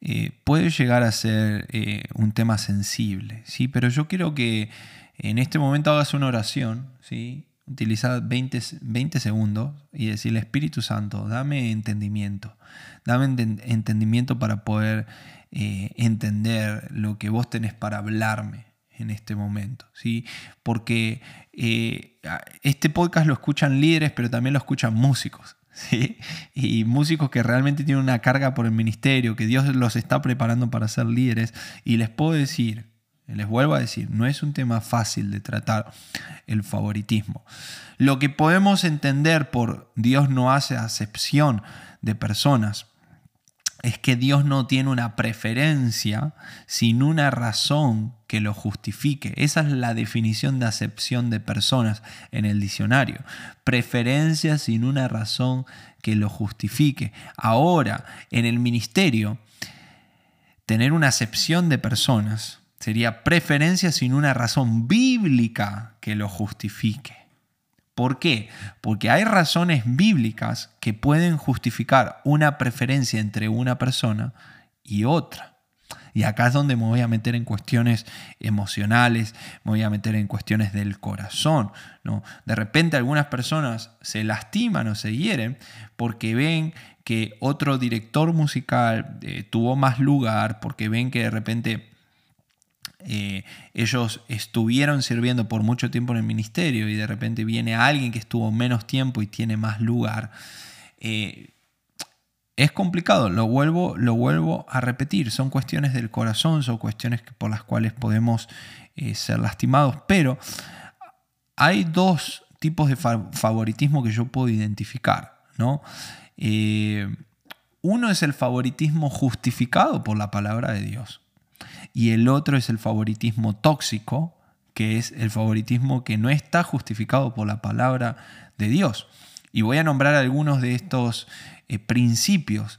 eh, 0.00 0.32
puede 0.44 0.70
llegar 0.70 1.02
a 1.02 1.12
ser 1.12 1.66
eh, 1.70 2.04
un 2.14 2.32
tema 2.32 2.56
sensible, 2.56 3.42
¿sí? 3.44 3.68
Pero 3.68 3.90
yo 3.90 4.08
quiero 4.08 4.34
que 4.34 4.70
en 5.18 5.36
este 5.36 5.58
momento 5.58 5.90
hagas 5.90 6.14
una 6.14 6.26
oración, 6.26 6.86
¿sí? 7.02 7.44
Utiliza 7.66 8.20
20, 8.20 8.58
20 8.80 9.20
segundos 9.20 9.72
y 9.92 10.06
decirle, 10.06 10.38
Espíritu 10.38 10.80
Santo, 10.80 11.28
dame 11.28 11.70
entendimiento, 11.70 12.56
dame 13.04 13.24
entendimiento 13.24 14.38
para 14.38 14.64
poder 14.64 15.06
eh, 15.52 15.90
entender 15.96 16.88
lo 16.90 17.18
que 17.18 17.28
vos 17.28 17.50
tenés 17.50 17.74
para 17.74 17.98
hablarme 17.98 18.66
en 19.00 19.10
este 19.10 19.34
momento, 19.34 19.86
¿sí? 19.94 20.26
Porque 20.62 21.22
eh, 21.52 22.20
este 22.62 22.90
podcast 22.90 23.26
lo 23.26 23.32
escuchan 23.32 23.80
líderes, 23.80 24.12
pero 24.12 24.30
también 24.30 24.52
lo 24.52 24.58
escuchan 24.58 24.94
músicos, 24.94 25.56
¿sí? 25.72 26.18
Y 26.54 26.84
músicos 26.84 27.30
que 27.30 27.42
realmente 27.42 27.84
tienen 27.84 28.04
una 28.04 28.20
carga 28.20 28.54
por 28.54 28.66
el 28.66 28.72
ministerio, 28.72 29.36
que 29.36 29.46
Dios 29.46 29.66
los 29.74 29.96
está 29.96 30.22
preparando 30.22 30.70
para 30.70 30.86
ser 30.88 31.06
líderes, 31.06 31.54
y 31.84 31.96
les 31.96 32.10
puedo 32.10 32.32
decir, 32.32 32.90
les 33.26 33.46
vuelvo 33.46 33.74
a 33.74 33.80
decir, 33.80 34.10
no 34.10 34.26
es 34.26 34.42
un 34.42 34.52
tema 34.52 34.80
fácil 34.80 35.30
de 35.30 35.40
tratar 35.40 35.92
el 36.46 36.62
favoritismo. 36.62 37.44
Lo 37.96 38.18
que 38.18 38.28
podemos 38.28 38.84
entender 38.84 39.50
por 39.50 39.92
Dios 39.96 40.30
no 40.30 40.52
hace 40.52 40.76
acepción 40.76 41.62
de 42.02 42.14
personas 42.14 42.86
es 43.82 43.98
que 43.98 44.14
Dios 44.14 44.44
no 44.44 44.66
tiene 44.66 44.90
una 44.90 45.16
preferencia 45.16 46.34
sin 46.66 47.02
una 47.02 47.30
razón 47.30 48.14
que 48.26 48.40
lo 48.40 48.52
justifique. 48.52 49.32
Esa 49.36 49.60
es 49.60 49.68
la 49.68 49.94
definición 49.94 50.58
de 50.58 50.66
acepción 50.66 51.30
de 51.30 51.40
personas 51.40 52.02
en 52.30 52.44
el 52.44 52.60
diccionario. 52.60 53.24
Preferencia 53.64 54.58
sin 54.58 54.84
una 54.84 55.08
razón 55.08 55.64
que 56.02 56.14
lo 56.14 56.28
justifique. 56.28 57.12
Ahora, 57.38 58.04
en 58.30 58.44
el 58.44 58.58
ministerio, 58.58 59.38
tener 60.66 60.92
una 60.92 61.08
acepción 61.08 61.70
de 61.70 61.78
personas 61.78 62.60
Sería 62.80 63.24
preferencia 63.24 63.92
sin 63.92 64.14
una 64.14 64.32
razón 64.32 64.88
bíblica 64.88 65.96
que 66.00 66.14
lo 66.14 66.30
justifique. 66.30 67.14
¿Por 67.94 68.18
qué? 68.18 68.48
Porque 68.80 69.10
hay 69.10 69.24
razones 69.24 69.82
bíblicas 69.84 70.70
que 70.80 70.94
pueden 70.94 71.36
justificar 71.36 72.20
una 72.24 72.58
preferencia 72.58 73.20
entre 73.20 73.48
una 73.48 73.78
persona 73.78 74.32
y 74.82 75.04
otra. 75.04 75.50
Y 76.12 76.24
acá 76.24 76.48
es 76.48 76.52
donde 76.52 76.76
me 76.76 76.84
voy 76.84 77.00
a 77.00 77.08
meter 77.08 77.34
en 77.34 77.44
cuestiones 77.44 78.06
emocionales, 78.40 79.34
me 79.64 79.72
voy 79.72 79.82
a 79.82 79.90
meter 79.90 80.14
en 80.14 80.26
cuestiones 80.26 80.72
del 80.72 80.98
corazón. 80.98 81.72
¿no? 82.02 82.22
De 82.46 82.54
repente 82.54 82.96
algunas 82.96 83.26
personas 83.26 83.90
se 84.00 84.24
lastiman 84.24 84.88
o 84.88 84.94
se 84.94 85.16
hieren 85.16 85.58
porque 85.96 86.34
ven 86.34 86.74
que 87.04 87.36
otro 87.40 87.78
director 87.78 88.32
musical 88.32 89.18
eh, 89.22 89.42
tuvo 89.42 89.76
más 89.76 89.98
lugar, 89.98 90.60
porque 90.60 90.88
ven 90.88 91.10
que 91.10 91.24
de 91.24 91.30
repente 91.30 91.89
eh, 93.06 93.44
ellos 93.74 94.20
estuvieron 94.28 95.02
sirviendo 95.02 95.48
por 95.48 95.62
mucho 95.62 95.90
tiempo 95.90 96.12
en 96.12 96.18
el 96.18 96.24
ministerio 96.24 96.88
y 96.88 96.94
de 96.94 97.06
repente 97.06 97.44
viene 97.44 97.74
alguien 97.74 98.12
que 98.12 98.18
estuvo 98.18 98.50
menos 98.50 98.86
tiempo 98.86 99.22
y 99.22 99.26
tiene 99.26 99.56
más 99.56 99.80
lugar. 99.80 100.30
Eh, 100.98 101.50
es 102.56 102.72
complicado, 102.72 103.30
lo 103.30 103.46
vuelvo, 103.46 103.96
lo 103.96 104.14
vuelvo 104.14 104.66
a 104.68 104.80
repetir, 104.80 105.30
son 105.30 105.48
cuestiones 105.48 105.94
del 105.94 106.10
corazón, 106.10 106.62
son 106.62 106.76
cuestiones 106.76 107.22
por 107.38 107.50
las 107.50 107.62
cuales 107.62 107.92
podemos 107.92 108.48
eh, 108.96 109.14
ser 109.14 109.38
lastimados, 109.38 109.96
pero 110.06 110.38
hay 111.56 111.84
dos 111.84 112.44
tipos 112.58 112.88
de 112.90 112.96
favoritismo 112.96 114.02
que 114.02 114.10
yo 114.10 114.26
puedo 114.26 114.48
identificar. 114.48 115.40
¿no? 115.56 115.82
uno 117.82 118.10
es 118.10 118.22
el 118.22 118.32
favoritismo 118.32 119.10
justificado 119.10 120.02
por 120.04 120.16
la 120.16 120.30
palabra 120.30 120.72
de 120.72 120.80
Dios 120.80 121.20
y 121.92 122.10
el 122.10 122.28
otro 122.28 122.56
es 122.56 122.68
el 122.68 122.78
favoritismo 122.78 123.56
tóxico, 123.56 124.36
que 124.74 124.98
es 124.98 125.12
el 125.12 125.30
favoritismo 125.30 126.04
que 126.04 126.18
no 126.18 126.30
está 126.30 126.62
justificado 126.62 127.34
por 127.34 127.46
la 127.46 127.60
palabra 127.60 128.16
de 128.58 128.68
Dios. 128.68 129.08
Y 129.52 129.62
voy 129.62 129.78
a 129.78 129.84
nombrar 129.84 130.14
algunos 130.14 130.60
de 130.60 130.74
estos 130.74 131.26
eh, 131.68 131.78
principios 131.78 132.78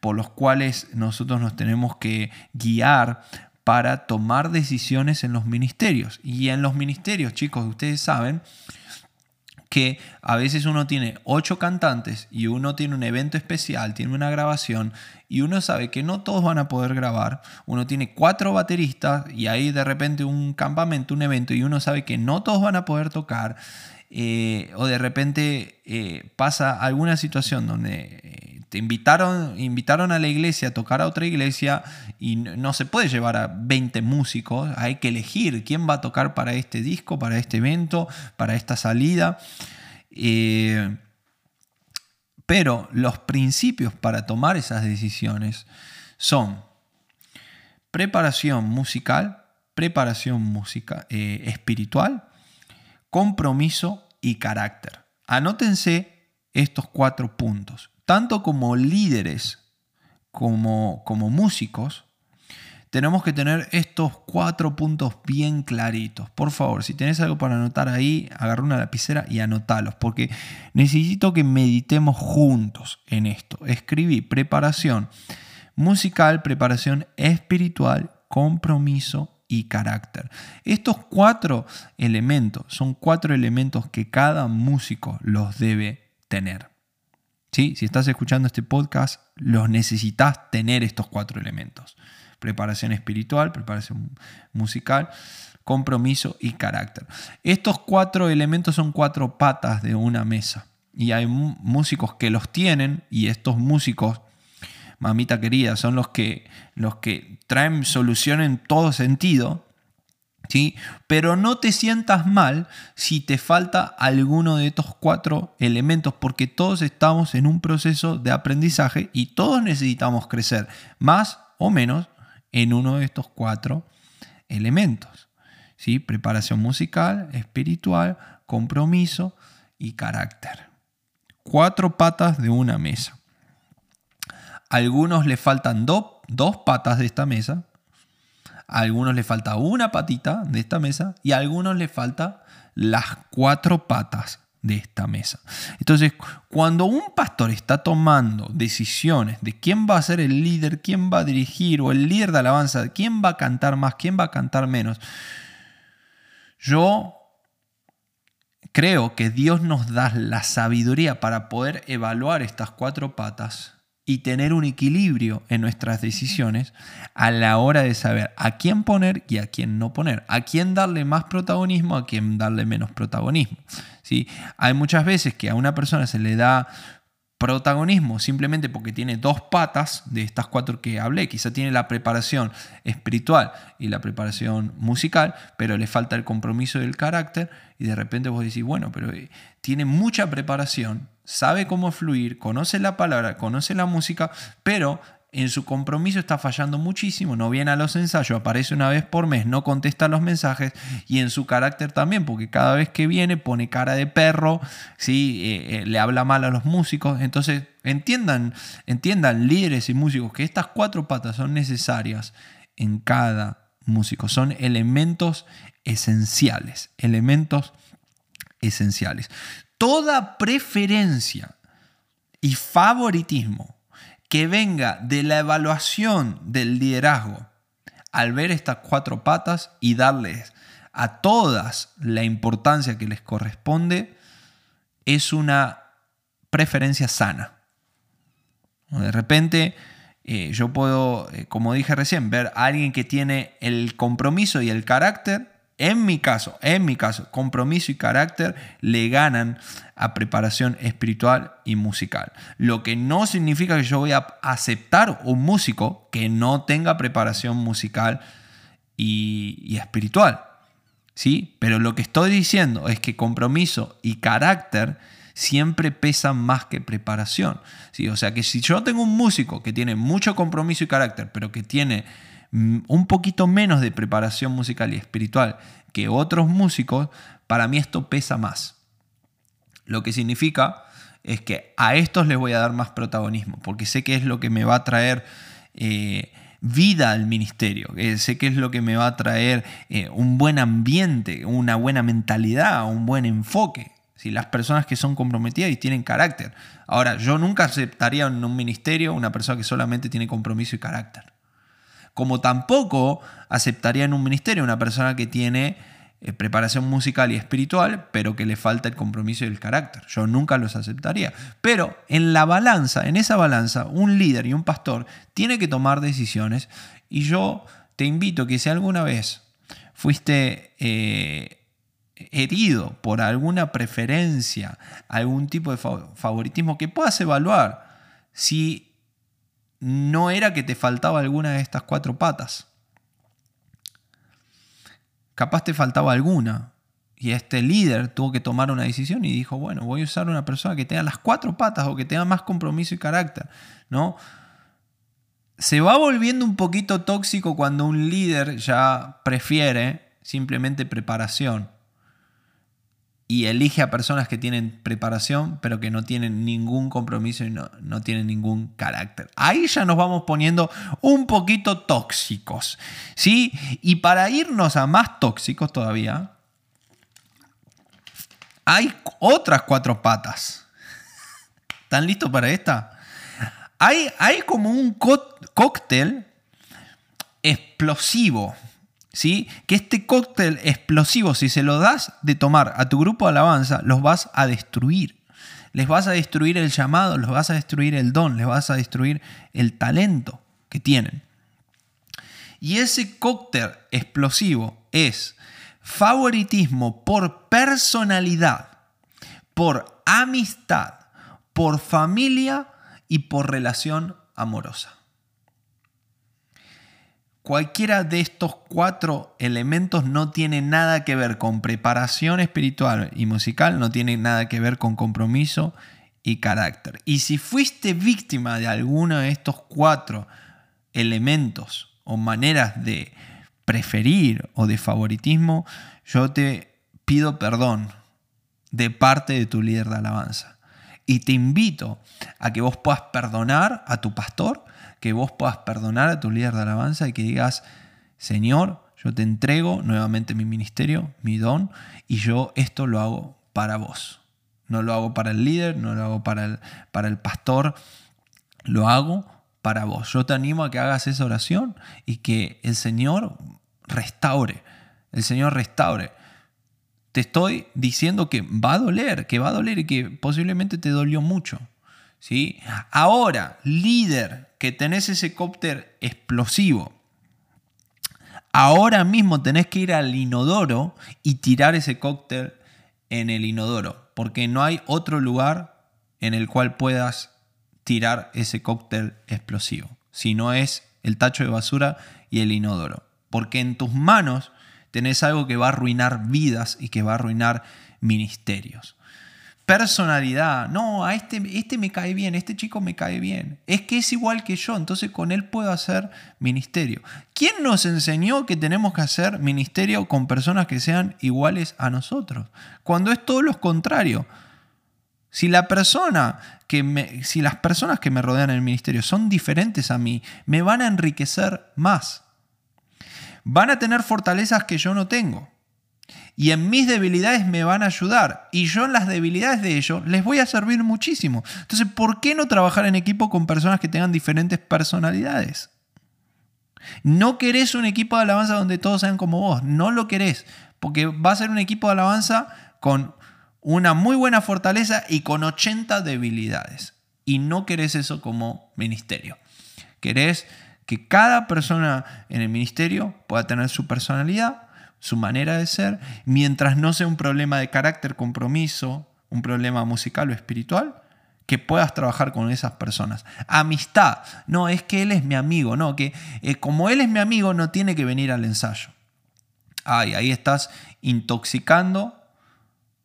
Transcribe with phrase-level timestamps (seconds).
[0.00, 3.22] por los cuales nosotros nos tenemos que guiar
[3.64, 6.20] para tomar decisiones en los ministerios.
[6.22, 8.42] Y en los ministerios, chicos, ustedes saben,
[9.72, 14.28] que a veces uno tiene ocho cantantes y uno tiene un evento especial, tiene una
[14.28, 14.92] grabación
[15.30, 17.40] y uno sabe que no todos van a poder grabar.
[17.64, 22.04] Uno tiene cuatro bateristas y ahí de repente un campamento, un evento y uno sabe
[22.04, 23.56] que no todos van a poder tocar.
[24.14, 30.28] Eh, o de repente eh, pasa alguna situación donde eh, te invitaron, invitaron a la
[30.28, 31.82] iglesia a tocar a otra iglesia
[32.18, 36.34] y no se puede llevar a 20 músicos, hay que elegir quién va a tocar
[36.34, 39.38] para este disco, para este evento, para esta salida.
[42.44, 45.66] pero los principios para tomar esas decisiones
[46.18, 46.62] son
[47.90, 49.44] preparación musical,
[49.74, 52.28] preparación música, espiritual,
[53.12, 55.04] compromiso y carácter.
[55.26, 57.90] Anótense estos cuatro puntos.
[58.06, 59.58] Tanto como líderes
[60.30, 62.06] como, como músicos,
[62.88, 66.30] tenemos que tener estos cuatro puntos bien claritos.
[66.30, 70.30] Por favor, si tenés algo para anotar ahí, agarra una lapicera y anotalos, porque
[70.72, 73.58] necesito que meditemos juntos en esto.
[73.66, 75.10] Escribí preparación
[75.76, 80.30] musical, preparación espiritual, compromiso y carácter.
[80.64, 81.66] Estos cuatro
[81.98, 86.70] elementos son cuatro elementos que cada músico los debe tener.
[87.52, 87.76] ¿Sí?
[87.76, 91.98] Si estás escuchando este podcast, los necesitas tener estos cuatro elementos.
[92.38, 94.18] Preparación espiritual, preparación
[94.54, 95.10] musical,
[95.64, 97.06] compromiso y carácter.
[97.42, 100.68] Estos cuatro elementos son cuatro patas de una mesa.
[100.94, 104.22] Y hay músicos que los tienen y estos músicos,
[105.02, 109.66] mamita querida, son los que, los que traen solución en todo sentido.
[110.48, 110.76] ¿Sí?
[111.06, 116.82] Pero no te sientas mal si te falta alguno de estos cuatro elementos, porque todos
[116.82, 122.08] estamos en un proceso de aprendizaje y todos necesitamos crecer más o menos
[122.50, 123.86] en uno de estos cuatro
[124.48, 125.28] elementos.
[125.76, 126.00] ¿sí?
[126.00, 129.36] Preparación musical, espiritual, compromiso
[129.78, 130.68] y carácter.
[131.42, 133.21] Cuatro patas de una mesa.
[134.72, 137.64] Algunos le faltan dos patas de esta mesa,
[138.66, 142.42] a algunos le falta una patita de esta mesa y a algunos le falta
[142.74, 145.40] las cuatro patas de esta mesa.
[145.78, 146.14] Entonces,
[146.48, 151.18] cuando un pastor está tomando decisiones de quién va a ser el líder, quién va
[151.18, 154.30] a dirigir o el líder de alabanza, quién va a cantar más, quién va a
[154.30, 154.98] cantar menos,
[156.58, 157.12] yo
[158.72, 163.81] creo que Dios nos da la sabiduría para poder evaluar estas cuatro patas
[164.12, 166.74] y tener un equilibrio en nuestras decisiones
[167.14, 170.74] a la hora de saber a quién poner y a quién no poner, a quién
[170.74, 173.56] darle más protagonismo, a quién darle menos protagonismo.
[174.02, 174.28] ¿sí?
[174.58, 176.68] Hay muchas veces que a una persona se le da
[177.42, 181.28] protagonismo simplemente porque tiene dos patas de estas cuatro que hablé.
[181.28, 182.52] Quizá tiene la preparación
[182.84, 183.50] espiritual
[183.80, 187.50] y la preparación musical, pero le falta el compromiso del carácter
[187.80, 189.28] y de repente vos decís, bueno, pero eh,
[189.60, 194.30] tiene mucha preparación, sabe cómo fluir, conoce la palabra, conoce la música,
[194.62, 195.00] pero
[195.32, 199.26] en su compromiso está fallando muchísimo, no viene a los ensayos, aparece una vez por
[199.26, 200.74] mes, no contesta los mensajes
[201.06, 204.60] y en su carácter también, porque cada vez que viene pone cara de perro,
[204.98, 205.40] ¿sí?
[205.44, 207.22] Eh, eh, le habla mal a los músicos.
[207.22, 208.52] Entonces, entiendan,
[208.84, 212.34] entiendan líderes y músicos que estas cuatro patas son necesarias
[212.76, 215.46] en cada músico, son elementos
[215.84, 217.72] esenciales, elementos
[218.60, 219.30] esenciales.
[219.78, 221.56] Toda preferencia
[222.42, 223.81] y favoritismo
[224.32, 227.50] que venga de la evaluación del liderazgo
[228.12, 230.54] al ver estas cuatro patas y darles
[230.94, 234.16] a todas la importancia que les corresponde,
[235.04, 235.80] es una
[236.48, 237.56] preferencia sana.
[238.88, 239.74] De repente,
[240.24, 244.70] eh, yo puedo, eh, como dije recién, ver a alguien que tiene el compromiso y
[244.70, 249.58] el carácter en mi caso, en mi caso, compromiso y carácter le ganan
[249.96, 252.32] a preparación espiritual y musical.
[252.58, 257.56] Lo que no significa que yo voy a aceptar un músico que no tenga preparación
[257.56, 258.20] musical
[258.96, 260.44] y, espiritual.
[261.14, 261.56] ¿sí?
[261.58, 264.98] Pero lo que estoy diciendo es que compromiso y carácter
[265.34, 267.60] siempre pesan más que preparación.
[267.92, 268.08] ¿sí?
[268.08, 271.50] O sea que si yo tengo un músico que tiene mucho compromiso y carácter, pero
[271.50, 272.04] que tiene
[272.52, 275.56] un poquito menos de preparación musical y espiritual
[275.92, 277.08] que otros músicos,
[277.46, 278.76] para mí esto pesa más.
[279.84, 280.84] Lo que significa
[281.22, 284.40] es que a estos les voy a dar más protagonismo, porque sé que es lo
[284.40, 285.24] que me va a traer
[285.74, 290.38] eh, vida al ministerio, sé que es lo que me va a traer eh, un
[290.38, 293.92] buen ambiente, una buena mentalidad, un buen enfoque.
[294.16, 296.54] Si las personas que son comprometidas y tienen carácter.
[296.86, 301.31] Ahora, yo nunca aceptaría en un ministerio una persona que solamente tiene compromiso y carácter
[302.14, 305.76] como tampoco aceptaría en un ministerio una persona que tiene
[306.20, 310.04] eh, preparación musical y espiritual, pero que le falta el compromiso y el carácter.
[310.08, 311.32] Yo nunca los aceptaría.
[311.60, 316.00] Pero en la balanza, en esa balanza, un líder y un pastor tiene que tomar
[316.00, 316.68] decisiones
[317.08, 317.64] y yo
[317.96, 319.42] te invito que si alguna vez
[319.94, 321.58] fuiste eh,
[322.30, 327.98] herido por alguna preferencia, algún tipo de favoritismo, que puedas evaluar
[328.32, 328.91] si
[329.82, 332.68] no era que te faltaba alguna de estas cuatro patas.
[335.34, 336.70] Capaz te faltaba alguna.
[337.16, 340.44] Y este líder tuvo que tomar una decisión y dijo, bueno, voy a usar una
[340.44, 343.48] persona que tenga las cuatro patas o que tenga más compromiso y carácter.
[343.90, 344.14] ¿no?
[345.58, 351.68] Se va volviendo un poquito tóxico cuando un líder ya prefiere simplemente preparación
[353.32, 357.70] y elige a personas que tienen preparación, pero que no tienen ningún compromiso y no,
[357.80, 359.30] no, tienen ningún carácter.
[359.36, 362.78] Ahí ya nos vamos poniendo un poquito tóxicos.
[363.14, 363.50] ¿sí?
[363.80, 366.32] Y para irnos a más tóxicos todavía,
[368.66, 370.66] hay otras cuatro patas.
[371.84, 373.00] ¿Están listos para esta?
[373.78, 376.26] Hay, hay como un cóctel
[377.42, 378.54] explosivo
[379.12, 379.48] ¿Sí?
[379.66, 383.80] Que este cóctel explosivo, si se lo das de tomar a tu grupo de alabanza,
[383.84, 385.20] los vas a destruir.
[385.72, 388.76] Les vas a destruir el llamado, los vas a destruir el don, les vas a
[388.76, 389.20] destruir
[389.52, 391.22] el talento que tienen.
[392.60, 395.36] Y ese cóctel explosivo es
[395.82, 398.78] favoritismo por personalidad,
[399.52, 400.94] por amistad,
[401.52, 402.68] por familia
[403.08, 405.01] y por relación amorosa.
[407.42, 413.80] Cualquiera de estos cuatro elementos no tiene nada que ver con preparación espiritual y musical,
[413.80, 415.74] no tiene nada que ver con compromiso
[416.22, 417.00] y carácter.
[417.04, 420.28] Y si fuiste víctima de alguno de estos cuatro
[420.92, 423.12] elementos o maneras de
[423.64, 425.66] preferir o de favoritismo,
[426.04, 427.88] yo te pido perdón
[428.70, 430.58] de parte de tu líder de alabanza.
[431.06, 431.98] Y te invito
[432.38, 434.64] a que vos puedas perdonar a tu pastor,
[435.02, 437.64] que vos puedas perdonar a tu líder de alabanza y que digas,
[438.18, 441.72] Señor, yo te entrego nuevamente mi ministerio, mi don,
[442.06, 444.20] y yo esto lo hago para vos.
[444.68, 446.60] No lo hago para el líder, no lo hago para el,
[446.92, 447.74] para el pastor,
[448.62, 449.26] lo hago
[449.60, 450.12] para vos.
[450.12, 451.74] Yo te animo a que hagas esa oración
[452.06, 453.36] y que el Señor
[453.88, 454.62] restaure,
[455.10, 456.12] el Señor restaure
[457.12, 460.88] te estoy diciendo que va a doler, que va a doler y que posiblemente te
[460.88, 461.60] dolió mucho.
[462.22, 462.60] ¿Sí?
[462.92, 466.92] Ahora, líder, que tenés ese cópter explosivo,
[468.52, 472.54] ahora mismo tenés que ir al inodoro y tirar ese cóctel
[473.10, 475.88] en el inodoro, porque no hay otro lugar
[476.20, 477.32] en el cual puedas
[477.82, 481.96] tirar ese cóctel explosivo, si no es el tacho de basura
[482.30, 484.52] y el inodoro, porque en tus manos
[484.92, 487.64] tenés algo que va a arruinar vidas y que va a arruinar
[488.00, 488.94] ministerios.
[489.78, 493.58] Personalidad, no, a este, este me cae bien, este chico me cae bien.
[493.66, 497.00] Es que es igual que yo, entonces con él puedo hacer ministerio.
[497.32, 502.48] ¿Quién nos enseñó que tenemos que hacer ministerio con personas que sean iguales a nosotros?
[502.82, 504.26] Cuando es todo lo contrario.
[505.30, 509.90] Si, la persona que si las personas que me rodean en el ministerio son diferentes
[509.90, 512.24] a mí, me van a enriquecer más
[513.44, 515.48] van a tener fortalezas que yo no tengo.
[516.34, 518.48] Y en mis debilidades me van a ayudar.
[518.52, 521.44] Y yo en las debilidades de ellos les voy a servir muchísimo.
[521.60, 525.70] Entonces, ¿por qué no trabajar en equipo con personas que tengan diferentes personalidades?
[527.02, 529.62] No querés un equipo de alabanza donde todos sean como vos.
[529.62, 530.46] No lo querés.
[530.80, 532.48] Porque va a ser un equipo de alabanza
[532.80, 533.14] con
[533.60, 536.94] una muy buena fortaleza y con 80 debilidades.
[537.24, 539.38] Y no querés eso como ministerio.
[540.00, 540.46] Querés
[540.86, 544.68] que cada persona en el ministerio pueda tener su personalidad,
[545.02, 550.30] su manera de ser, mientras no sea un problema de carácter, compromiso, un problema musical
[550.30, 550.94] o espiritual,
[551.44, 553.24] que puedas trabajar con esas personas.
[553.48, 556.12] Amistad, no, es que él es mi amigo, no, que
[556.42, 558.90] eh, como él es mi amigo no tiene que venir al ensayo.
[559.84, 562.14] Ay, ahí estás intoxicando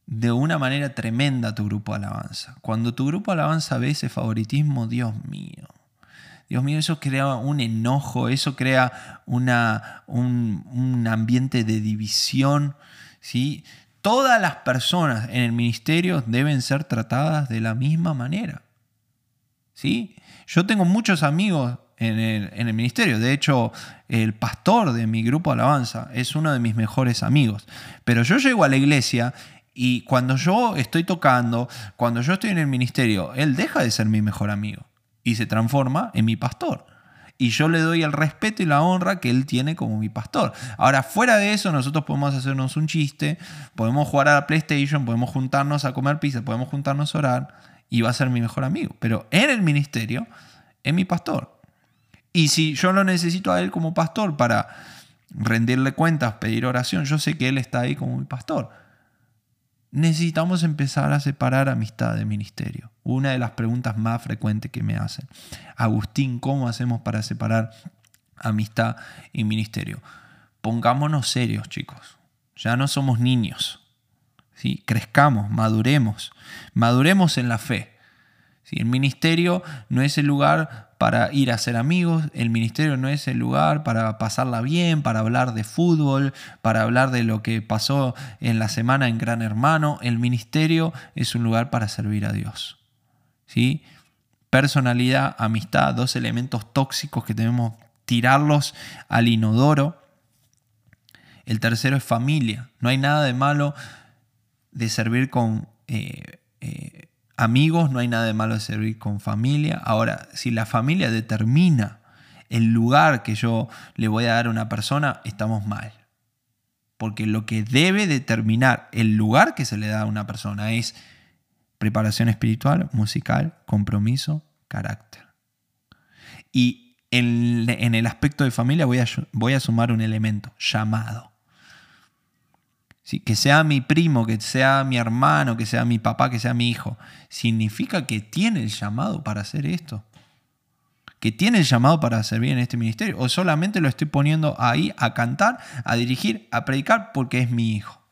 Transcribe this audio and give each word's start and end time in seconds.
de 0.05 0.31
una 0.31 0.59
manera 0.59 0.93
tremenda 0.93 1.55
tu 1.55 1.65
grupo 1.65 1.97
de 1.97 2.05
alabanza. 2.05 2.57
Cuando 2.61 2.93
tu 2.93 3.07
grupo 3.07 3.31
de 3.31 3.41
alabanza 3.41 3.79
ve 3.79 3.89
ese 3.89 4.07
favoritismo, 4.07 4.85
Dios 4.85 5.15
mío, 5.25 5.67
Dios 6.49 6.63
mío, 6.63 6.79
eso 6.79 6.99
crea 6.99 7.35
un 7.35 7.59
enojo, 7.59 8.29
eso 8.29 8.55
crea 8.55 9.21
una, 9.25 10.03
un, 10.07 11.05
ambiente 11.09 11.65
de 11.65 11.81
división. 11.81 12.75
¿sí? 13.19 13.65
Todas 14.01 14.41
las 14.41 14.57
personas 14.57 15.27
en 15.29 15.43
el 15.43 15.51
ministerio 15.51 16.23
deben 16.25 16.61
ser 16.61 16.85
tratadas 16.85 17.49
de 17.49 17.59
la 17.59 17.75
misma 17.75 18.13
manera. 18.13 18.61
¿sí? 19.73 20.15
Yo 20.47 20.65
tengo 20.65 20.85
muchos 20.85 21.21
amigos 21.21 21.79
en 21.97 22.17
el, 22.17 22.49
en 22.53 22.69
el, 22.69 22.73
ministerio. 22.73 23.19
De 23.19 23.33
hecho, 23.33 23.73
el 24.07 24.33
pastor 24.33 24.93
de 24.93 25.05
mi 25.05 25.23
grupo 25.23 25.51
Alabanza 25.51 26.09
es 26.13 26.33
uno 26.33 26.53
de 26.53 26.59
mis 26.59 26.75
mejores 26.75 27.23
amigos. 27.23 27.67
Pero 28.05 28.23
yo 28.23 28.37
llego 28.37 28.63
a 28.63 28.69
la 28.69 28.77
iglesia 28.77 29.33
y 29.73 30.01
cuando 30.03 30.37
yo 30.37 30.77
estoy 30.77 31.03
tocando, 31.03 31.67
cuando 31.97 32.21
yo 32.21 32.33
estoy 32.33 32.51
en 32.51 32.57
el 32.59 32.67
ministerio, 32.67 33.33
él 33.33 33.57
deja 33.57 33.83
de 33.83 33.91
ser 33.91 34.05
mi 34.05 34.21
mejor 34.21 34.49
amigo 34.49 34.86
y 35.27 35.35
se 35.35 35.45
transforma 35.45 36.09
en 36.13 36.23
mi 36.23 36.37
pastor. 36.37 36.85
Y 37.37 37.49
yo 37.49 37.67
le 37.67 37.81
doy 37.81 38.01
el 38.01 38.13
respeto 38.13 38.63
y 38.63 38.65
la 38.65 38.81
honra 38.81 39.19
que 39.19 39.29
él 39.29 39.45
tiene 39.45 39.75
como 39.75 39.99
mi 39.99 40.07
pastor. 40.07 40.53
Ahora, 40.77 41.03
fuera 41.03 41.35
de 41.35 41.51
eso, 41.51 41.69
nosotros 41.73 42.05
podemos 42.05 42.33
hacernos 42.33 42.77
un 42.77 42.87
chiste, 42.87 43.37
podemos 43.75 44.07
jugar 44.07 44.29
a 44.29 44.35
la 44.35 44.47
PlayStation, 44.47 45.03
podemos 45.03 45.29
juntarnos 45.29 45.83
a 45.83 45.93
comer 45.93 46.19
pizza, 46.19 46.43
podemos 46.43 46.69
juntarnos 46.69 47.13
a 47.13 47.17
orar 47.17 47.55
y 47.89 48.03
va 48.03 48.09
a 48.09 48.13
ser 48.13 48.29
mi 48.29 48.39
mejor 48.39 48.63
amigo. 48.63 48.95
Pero 48.99 49.27
en 49.31 49.49
el 49.49 49.61
ministerio 49.61 50.27
es 50.81 50.93
mi 50.93 51.03
pastor. 51.03 51.59
Y 52.31 52.47
si 52.47 52.75
yo 52.75 52.93
lo 52.93 53.03
necesito 53.03 53.51
a 53.51 53.59
él 53.59 53.69
como 53.69 53.93
pastor 53.93 54.37
para 54.37 54.69
rendirle 55.31 55.91
cuentas, 55.91 56.35
pedir 56.35 56.65
oración, 56.65 57.03
yo 57.03 57.19
sé 57.19 57.37
que 57.37 57.49
él 57.49 57.57
está 57.57 57.81
ahí 57.81 57.97
como 57.97 58.17
mi 58.17 58.23
pastor 58.23 58.69
necesitamos 59.91 60.63
empezar 60.63 61.11
a 61.13 61.19
separar 61.19 61.69
amistad 61.69 62.15
de 62.15 62.25
ministerio. 62.25 62.91
Una 63.03 63.31
de 63.31 63.39
las 63.39 63.51
preguntas 63.51 63.97
más 63.97 64.21
frecuentes 64.21 64.71
que 64.71 64.83
me 64.83 64.95
hacen. 64.95 65.27
Agustín, 65.75 66.39
¿cómo 66.39 66.67
hacemos 66.67 67.01
para 67.01 67.23
separar 67.23 67.71
amistad 68.35 68.97
y 69.33 69.43
ministerio? 69.43 70.01
Pongámonos 70.61 71.29
serios, 71.29 71.69
chicos. 71.69 72.17
Ya 72.55 72.75
no 72.75 72.87
somos 72.87 73.19
niños. 73.19 73.81
¿sí? 74.53 74.83
Crezcamos, 74.85 75.49
maduremos. 75.49 76.31
Maduremos 76.73 77.37
en 77.37 77.49
la 77.49 77.57
fe. 77.57 77.97
El 78.71 78.85
ministerio 78.85 79.63
no 79.87 80.01
es 80.01 80.17
el 80.17 80.25
lugar 80.25 80.86
para 80.97 81.31
ir 81.31 81.51
a 81.51 81.57
ser 81.57 81.77
amigos, 81.77 82.25
el 82.33 82.49
ministerio 82.49 82.97
no 82.97 83.07
es 83.07 83.27
el 83.27 83.37
lugar 83.37 83.83
para 83.83 84.17
pasarla 84.17 84.61
bien, 84.61 85.03
para 85.03 85.19
hablar 85.19 85.53
de 85.53 85.63
fútbol, 85.63 86.33
para 86.61 86.81
hablar 86.81 87.11
de 87.11 87.23
lo 87.23 87.43
que 87.43 87.61
pasó 87.61 88.15
en 88.39 88.57
la 88.57 88.67
semana 88.67 89.07
en 89.07 89.17
Gran 89.17 89.41
Hermano. 89.41 89.99
El 90.01 90.17
ministerio 90.17 90.93
es 91.15 91.35
un 91.35 91.43
lugar 91.43 91.69
para 91.69 91.87
servir 91.87 92.25
a 92.25 92.31
Dios. 92.31 92.79
¿sí? 93.45 93.83
Personalidad, 94.49 95.35
amistad, 95.37 95.93
dos 95.93 96.15
elementos 96.15 96.73
tóxicos 96.73 97.25
que 97.25 97.35
tenemos 97.35 97.73
tirarlos 98.05 98.73
al 99.07 99.27
inodoro. 99.27 100.01
El 101.45 101.59
tercero 101.59 101.97
es 101.97 102.03
familia. 102.03 102.69
No 102.79 102.89
hay 102.89 102.97
nada 102.97 103.23
de 103.23 103.33
malo 103.33 103.75
de 104.71 104.89
servir 104.89 105.29
con 105.29 105.67
eh, 105.87 106.39
eh, 106.61 107.06
amigos, 107.37 107.91
no 107.91 107.99
hay 107.99 108.07
nada 108.07 108.25
de 108.25 108.33
malo 108.33 108.55
de 108.55 108.59
servir 108.59 108.97
con 108.97 109.19
familia. 109.19 109.79
Ahora, 109.83 110.27
si 110.33 110.51
la 110.51 110.65
familia 110.65 111.09
determina 111.09 111.99
el 112.49 112.65
lugar 112.73 113.23
que 113.23 113.35
yo 113.35 113.69
le 113.95 114.07
voy 114.07 114.25
a 114.25 114.33
dar 114.33 114.47
a 114.47 114.49
una 114.49 114.67
persona, 114.67 115.21
estamos 115.23 115.65
mal. 115.65 115.93
Porque 116.97 117.25
lo 117.25 117.45
que 117.45 117.63
debe 117.63 118.07
determinar 118.07 118.89
el 118.91 119.15
lugar 119.15 119.53
que 119.53 119.65
se 119.65 119.77
le 119.77 119.87
da 119.87 120.01
a 120.01 120.05
una 120.05 120.25
persona 120.25 120.71
es 120.71 120.95
preparación 121.77 122.27
espiritual, 122.27 122.89
musical, 122.91 123.55
compromiso, 123.65 124.43
carácter. 124.67 125.27
Y 126.51 126.97
en, 127.11 127.95
el 127.95 128.07
aspecto 128.07 128.43
de 128.43 128.51
familia 128.51 128.85
voy 128.85 128.99
a, 129.53 129.59
sumar 129.59 129.91
un 129.91 130.01
elemento, 130.01 130.53
llamado. 130.57 131.31
Que 133.25 133.37
sea 133.37 133.63
mi 133.63 133.79
primo, 133.79 134.25
que 134.25 134.39
sea 134.41 134.83
mi 134.83 134.97
hermano, 134.97 135.55
que 135.55 135.65
sea 135.65 135.85
mi 135.85 135.97
papá, 135.97 136.29
que 136.29 136.39
sea 136.39 136.53
mi 136.53 136.69
hijo. 136.69 136.97
Significa 137.29 138.05
que 138.05 138.19
tiene 138.19 138.61
el 138.61 138.69
llamado 138.69 139.23
para 139.23 139.41
hacer 139.41 139.65
esto. 139.65 140.03
Que 141.19 141.31
tiene 141.31 141.59
el 141.59 141.63
llamado 141.63 142.01
para 142.01 142.21
servir 142.23 142.51
en 142.51 142.59
este 142.59 142.75
ministerio. 142.75 143.17
O 143.17 143.29
solamente 143.29 143.79
lo 143.79 143.87
estoy 143.87 144.07
poniendo 144.07 144.55
ahí 144.59 144.93
a 144.97 145.13
cantar, 145.13 145.57
a 145.85 145.95
dirigir, 145.95 146.49
a 146.51 146.65
predicar 146.65 147.11
porque 147.13 147.39
es 147.39 147.49
mi 147.49 147.75
hijo. 147.75 148.05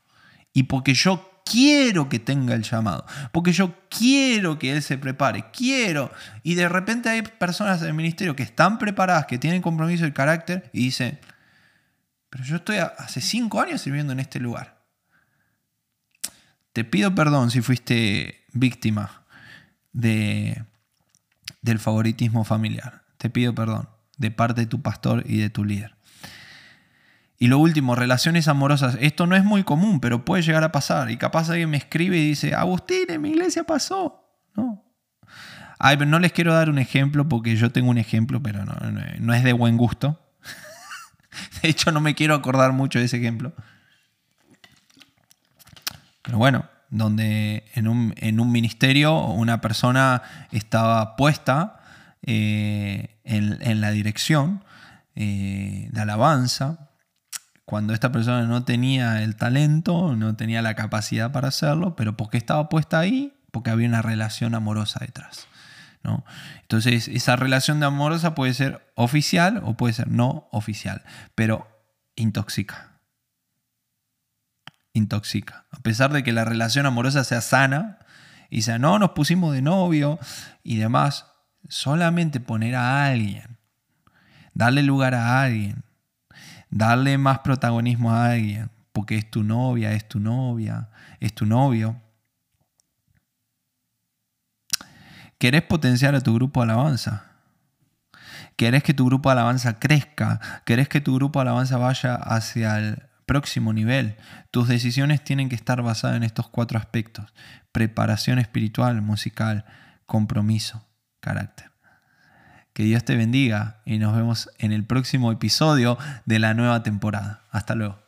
Y 0.53 0.63
porque 0.63 0.93
yo 0.93 1.41
quiero 1.45 2.09
que 2.09 2.19
tenga 2.19 2.55
el 2.55 2.63
llamado, 2.63 3.05
porque 3.31 3.51
yo 3.51 3.75
quiero 3.89 4.57
que 4.57 4.71
él 4.71 4.81
se 4.81 4.97
prepare, 4.97 5.45
quiero. 5.51 6.11
Y 6.41 6.55
de 6.55 6.67
repente 6.67 7.09
hay 7.09 7.21
personas 7.21 7.81
del 7.81 7.93
ministerio 7.93 8.35
que 8.35 8.43
están 8.43 8.77
preparadas, 8.77 9.25
que 9.27 9.37
tienen 9.37 9.61
compromiso 9.61 10.05
y 10.07 10.11
carácter, 10.11 10.69
y 10.73 10.85
dicen, 10.85 11.19
pero 12.29 12.43
yo 12.43 12.55
estoy 12.57 12.77
hace 12.77 13.21
cinco 13.21 13.61
años 13.61 13.81
sirviendo 13.81 14.11
en 14.13 14.19
este 14.19 14.39
lugar. 14.39 14.74
Te 16.75 16.83
pido 16.83 17.15
perdón 17.15 17.51
si 17.51 17.61
fuiste 17.61 18.43
víctima 18.51 19.23
de, 19.93 20.61
del 21.61 21.79
favoritismo 21.79 22.43
familiar. 22.43 23.03
Te 23.17 23.29
pido 23.29 23.55
perdón 23.55 23.87
de 24.17 24.29
parte 24.29 24.59
de 24.59 24.67
tu 24.67 24.81
pastor 24.81 25.23
y 25.25 25.37
de 25.37 25.49
tu 25.49 25.63
líder. 25.63 25.95
Y 27.39 27.47
lo 27.47 27.59
último, 27.59 27.95
relaciones 27.95 28.49
amorosas. 28.49 28.97
Esto 28.99 29.25
no 29.25 29.37
es 29.37 29.45
muy 29.45 29.63
común, 29.63 30.01
pero 30.01 30.25
puede 30.25 30.43
llegar 30.43 30.65
a 30.65 30.73
pasar. 30.73 31.09
Y 31.11 31.15
capaz 31.15 31.49
alguien 31.49 31.69
me 31.69 31.77
escribe 31.77 32.17
y 32.17 32.27
dice, 32.27 32.53
Agustín, 32.53 33.05
en 33.07 33.21
mi 33.21 33.29
iglesia 33.29 33.63
pasó. 33.63 34.27
No. 34.53 34.83
Ay, 35.79 35.95
no 35.95 36.19
les 36.19 36.33
quiero 36.33 36.53
dar 36.53 36.69
un 36.69 36.79
ejemplo 36.79 37.29
porque 37.29 37.55
yo 37.55 37.71
tengo 37.71 37.89
un 37.89 37.99
ejemplo, 37.99 38.43
pero 38.43 38.65
no, 38.65 38.75
no, 39.21 39.33
es 39.33 39.45
de 39.45 39.53
buen 39.53 39.77
gusto. 39.77 40.19
de 41.61 41.69
hecho, 41.69 41.93
no 41.93 42.01
me 42.01 42.15
quiero 42.15 42.35
acordar 42.35 42.73
mucho 42.73 42.99
de 42.99 43.05
ese 43.05 43.15
ejemplo. 43.15 43.53
Pero 46.25 46.37
bueno, 46.37 46.65
donde 46.89 47.65
en 47.73 47.87
un, 47.87 48.51
ministerio 48.51 49.17
una 49.17 49.61
persona 49.61 50.21
estaba 50.51 51.15
puesta 51.15 51.79
eh, 52.23 53.17
en, 53.23 53.81
la 53.81 53.91
dirección 53.91 54.63
eh, 55.15 55.89
de 55.91 56.01
alabanza 56.01 56.85
cuando 57.65 57.93
esta 57.93 58.11
persona 58.11 58.43
no 58.43 58.63
tenía 58.63 59.23
el 59.23 59.35
talento, 59.35 60.15
no 60.15 60.35
tenía 60.35 60.61
la 60.61 60.75
capacidad 60.75 61.31
para 61.31 61.47
hacerlo, 61.47 61.95
pero 61.95 62.15
porque 62.15 62.37
estaba 62.37 62.69
puesta 62.69 62.99
ahí, 62.99 63.33
porque 63.51 63.71
había 63.71 63.87
una 63.87 64.03
relación 64.03 64.53
amorosa 64.53 64.99
detrás. 65.01 65.47
¿no? 66.03 66.23
Entonces, 66.61 67.07
esa 67.07 67.35
relación 67.35 67.79
de 67.79 67.87
amorosa 67.87 68.35
puede 68.35 68.53
ser 68.53 68.87
oficial 68.93 69.61
o 69.65 69.75
puede 69.75 69.93
ser 69.93 70.09
no 70.09 70.47
oficial, 70.51 71.03
pero 71.33 71.67
intoxica. 72.15 72.94
Intoxica. 74.95 75.65
A 75.71 75.79
pesar 75.81 76.13
de 76.13 76.23
que 76.23 76.31
la 76.31 76.45
relación 76.45 76.85
amorosa 76.85 77.25
sea 77.25 77.41
sana 77.41 77.99
y 78.49 78.61
sea, 78.61 78.79
no, 78.79 78.97
nos 78.97 79.11
pusimos 79.11 79.53
de 79.53 79.61
novio 79.61 80.17
y 80.63 80.77
demás, 80.77 81.25
solamente 81.67 82.39
poner 82.39 82.75
a 82.75 83.05
alguien, 83.05 83.57
darle 84.53 84.83
lugar 84.83 85.13
a 85.13 85.41
alguien, 85.41 85.83
darle 86.69 87.17
más 87.17 87.39
protagonismo 87.39 88.13
a 88.13 88.27
alguien, 88.31 88.71
porque 88.93 89.17
es 89.17 89.29
tu 89.29 89.43
novia, 89.43 89.91
es 89.91 90.07
tu 90.07 90.21
novia, 90.21 90.87
es 91.19 91.33
tu 91.33 91.45
novio. 91.45 92.01
¿Querés 95.37 95.63
potenciar 95.63 96.15
a 96.15 96.21
tu 96.21 96.33
grupo 96.33 96.65
de 96.65 96.71
alabanza? 96.71 97.25
¿Querés 98.55 98.81
que 98.81 98.93
tu 98.93 99.05
grupo 99.05 99.27
de 99.27 99.33
alabanza 99.33 99.77
crezca? 99.77 100.39
¿Querés 100.63 100.87
que 100.87 101.01
tu 101.01 101.15
grupo 101.15 101.39
de 101.39 101.41
alabanza 101.41 101.77
vaya 101.77 102.15
hacia 102.15 102.77
el 102.77 103.03
próximo 103.25 103.73
nivel? 103.73 104.15
Tus 104.51 104.67
decisiones 104.67 105.23
tienen 105.23 105.49
que 105.49 105.55
estar 105.55 105.81
basadas 105.81 106.17
en 106.17 106.23
estos 106.23 106.47
cuatro 106.49 106.79
aspectos. 106.79 107.33
Preparación 107.71 108.39
espiritual, 108.39 109.01
musical, 109.01 109.65
compromiso, 110.05 110.87
carácter. 111.19 111.71
Que 112.73 112.83
Dios 112.83 113.03
te 113.05 113.15
bendiga 113.15 113.81
y 113.85 113.99
nos 113.99 114.15
vemos 114.15 114.49
en 114.57 114.71
el 114.71 114.83
próximo 114.83 115.31
episodio 115.31 115.97
de 116.25 116.39
la 116.39 116.53
nueva 116.53 116.83
temporada. 116.83 117.43
Hasta 117.51 117.75
luego. 117.75 118.04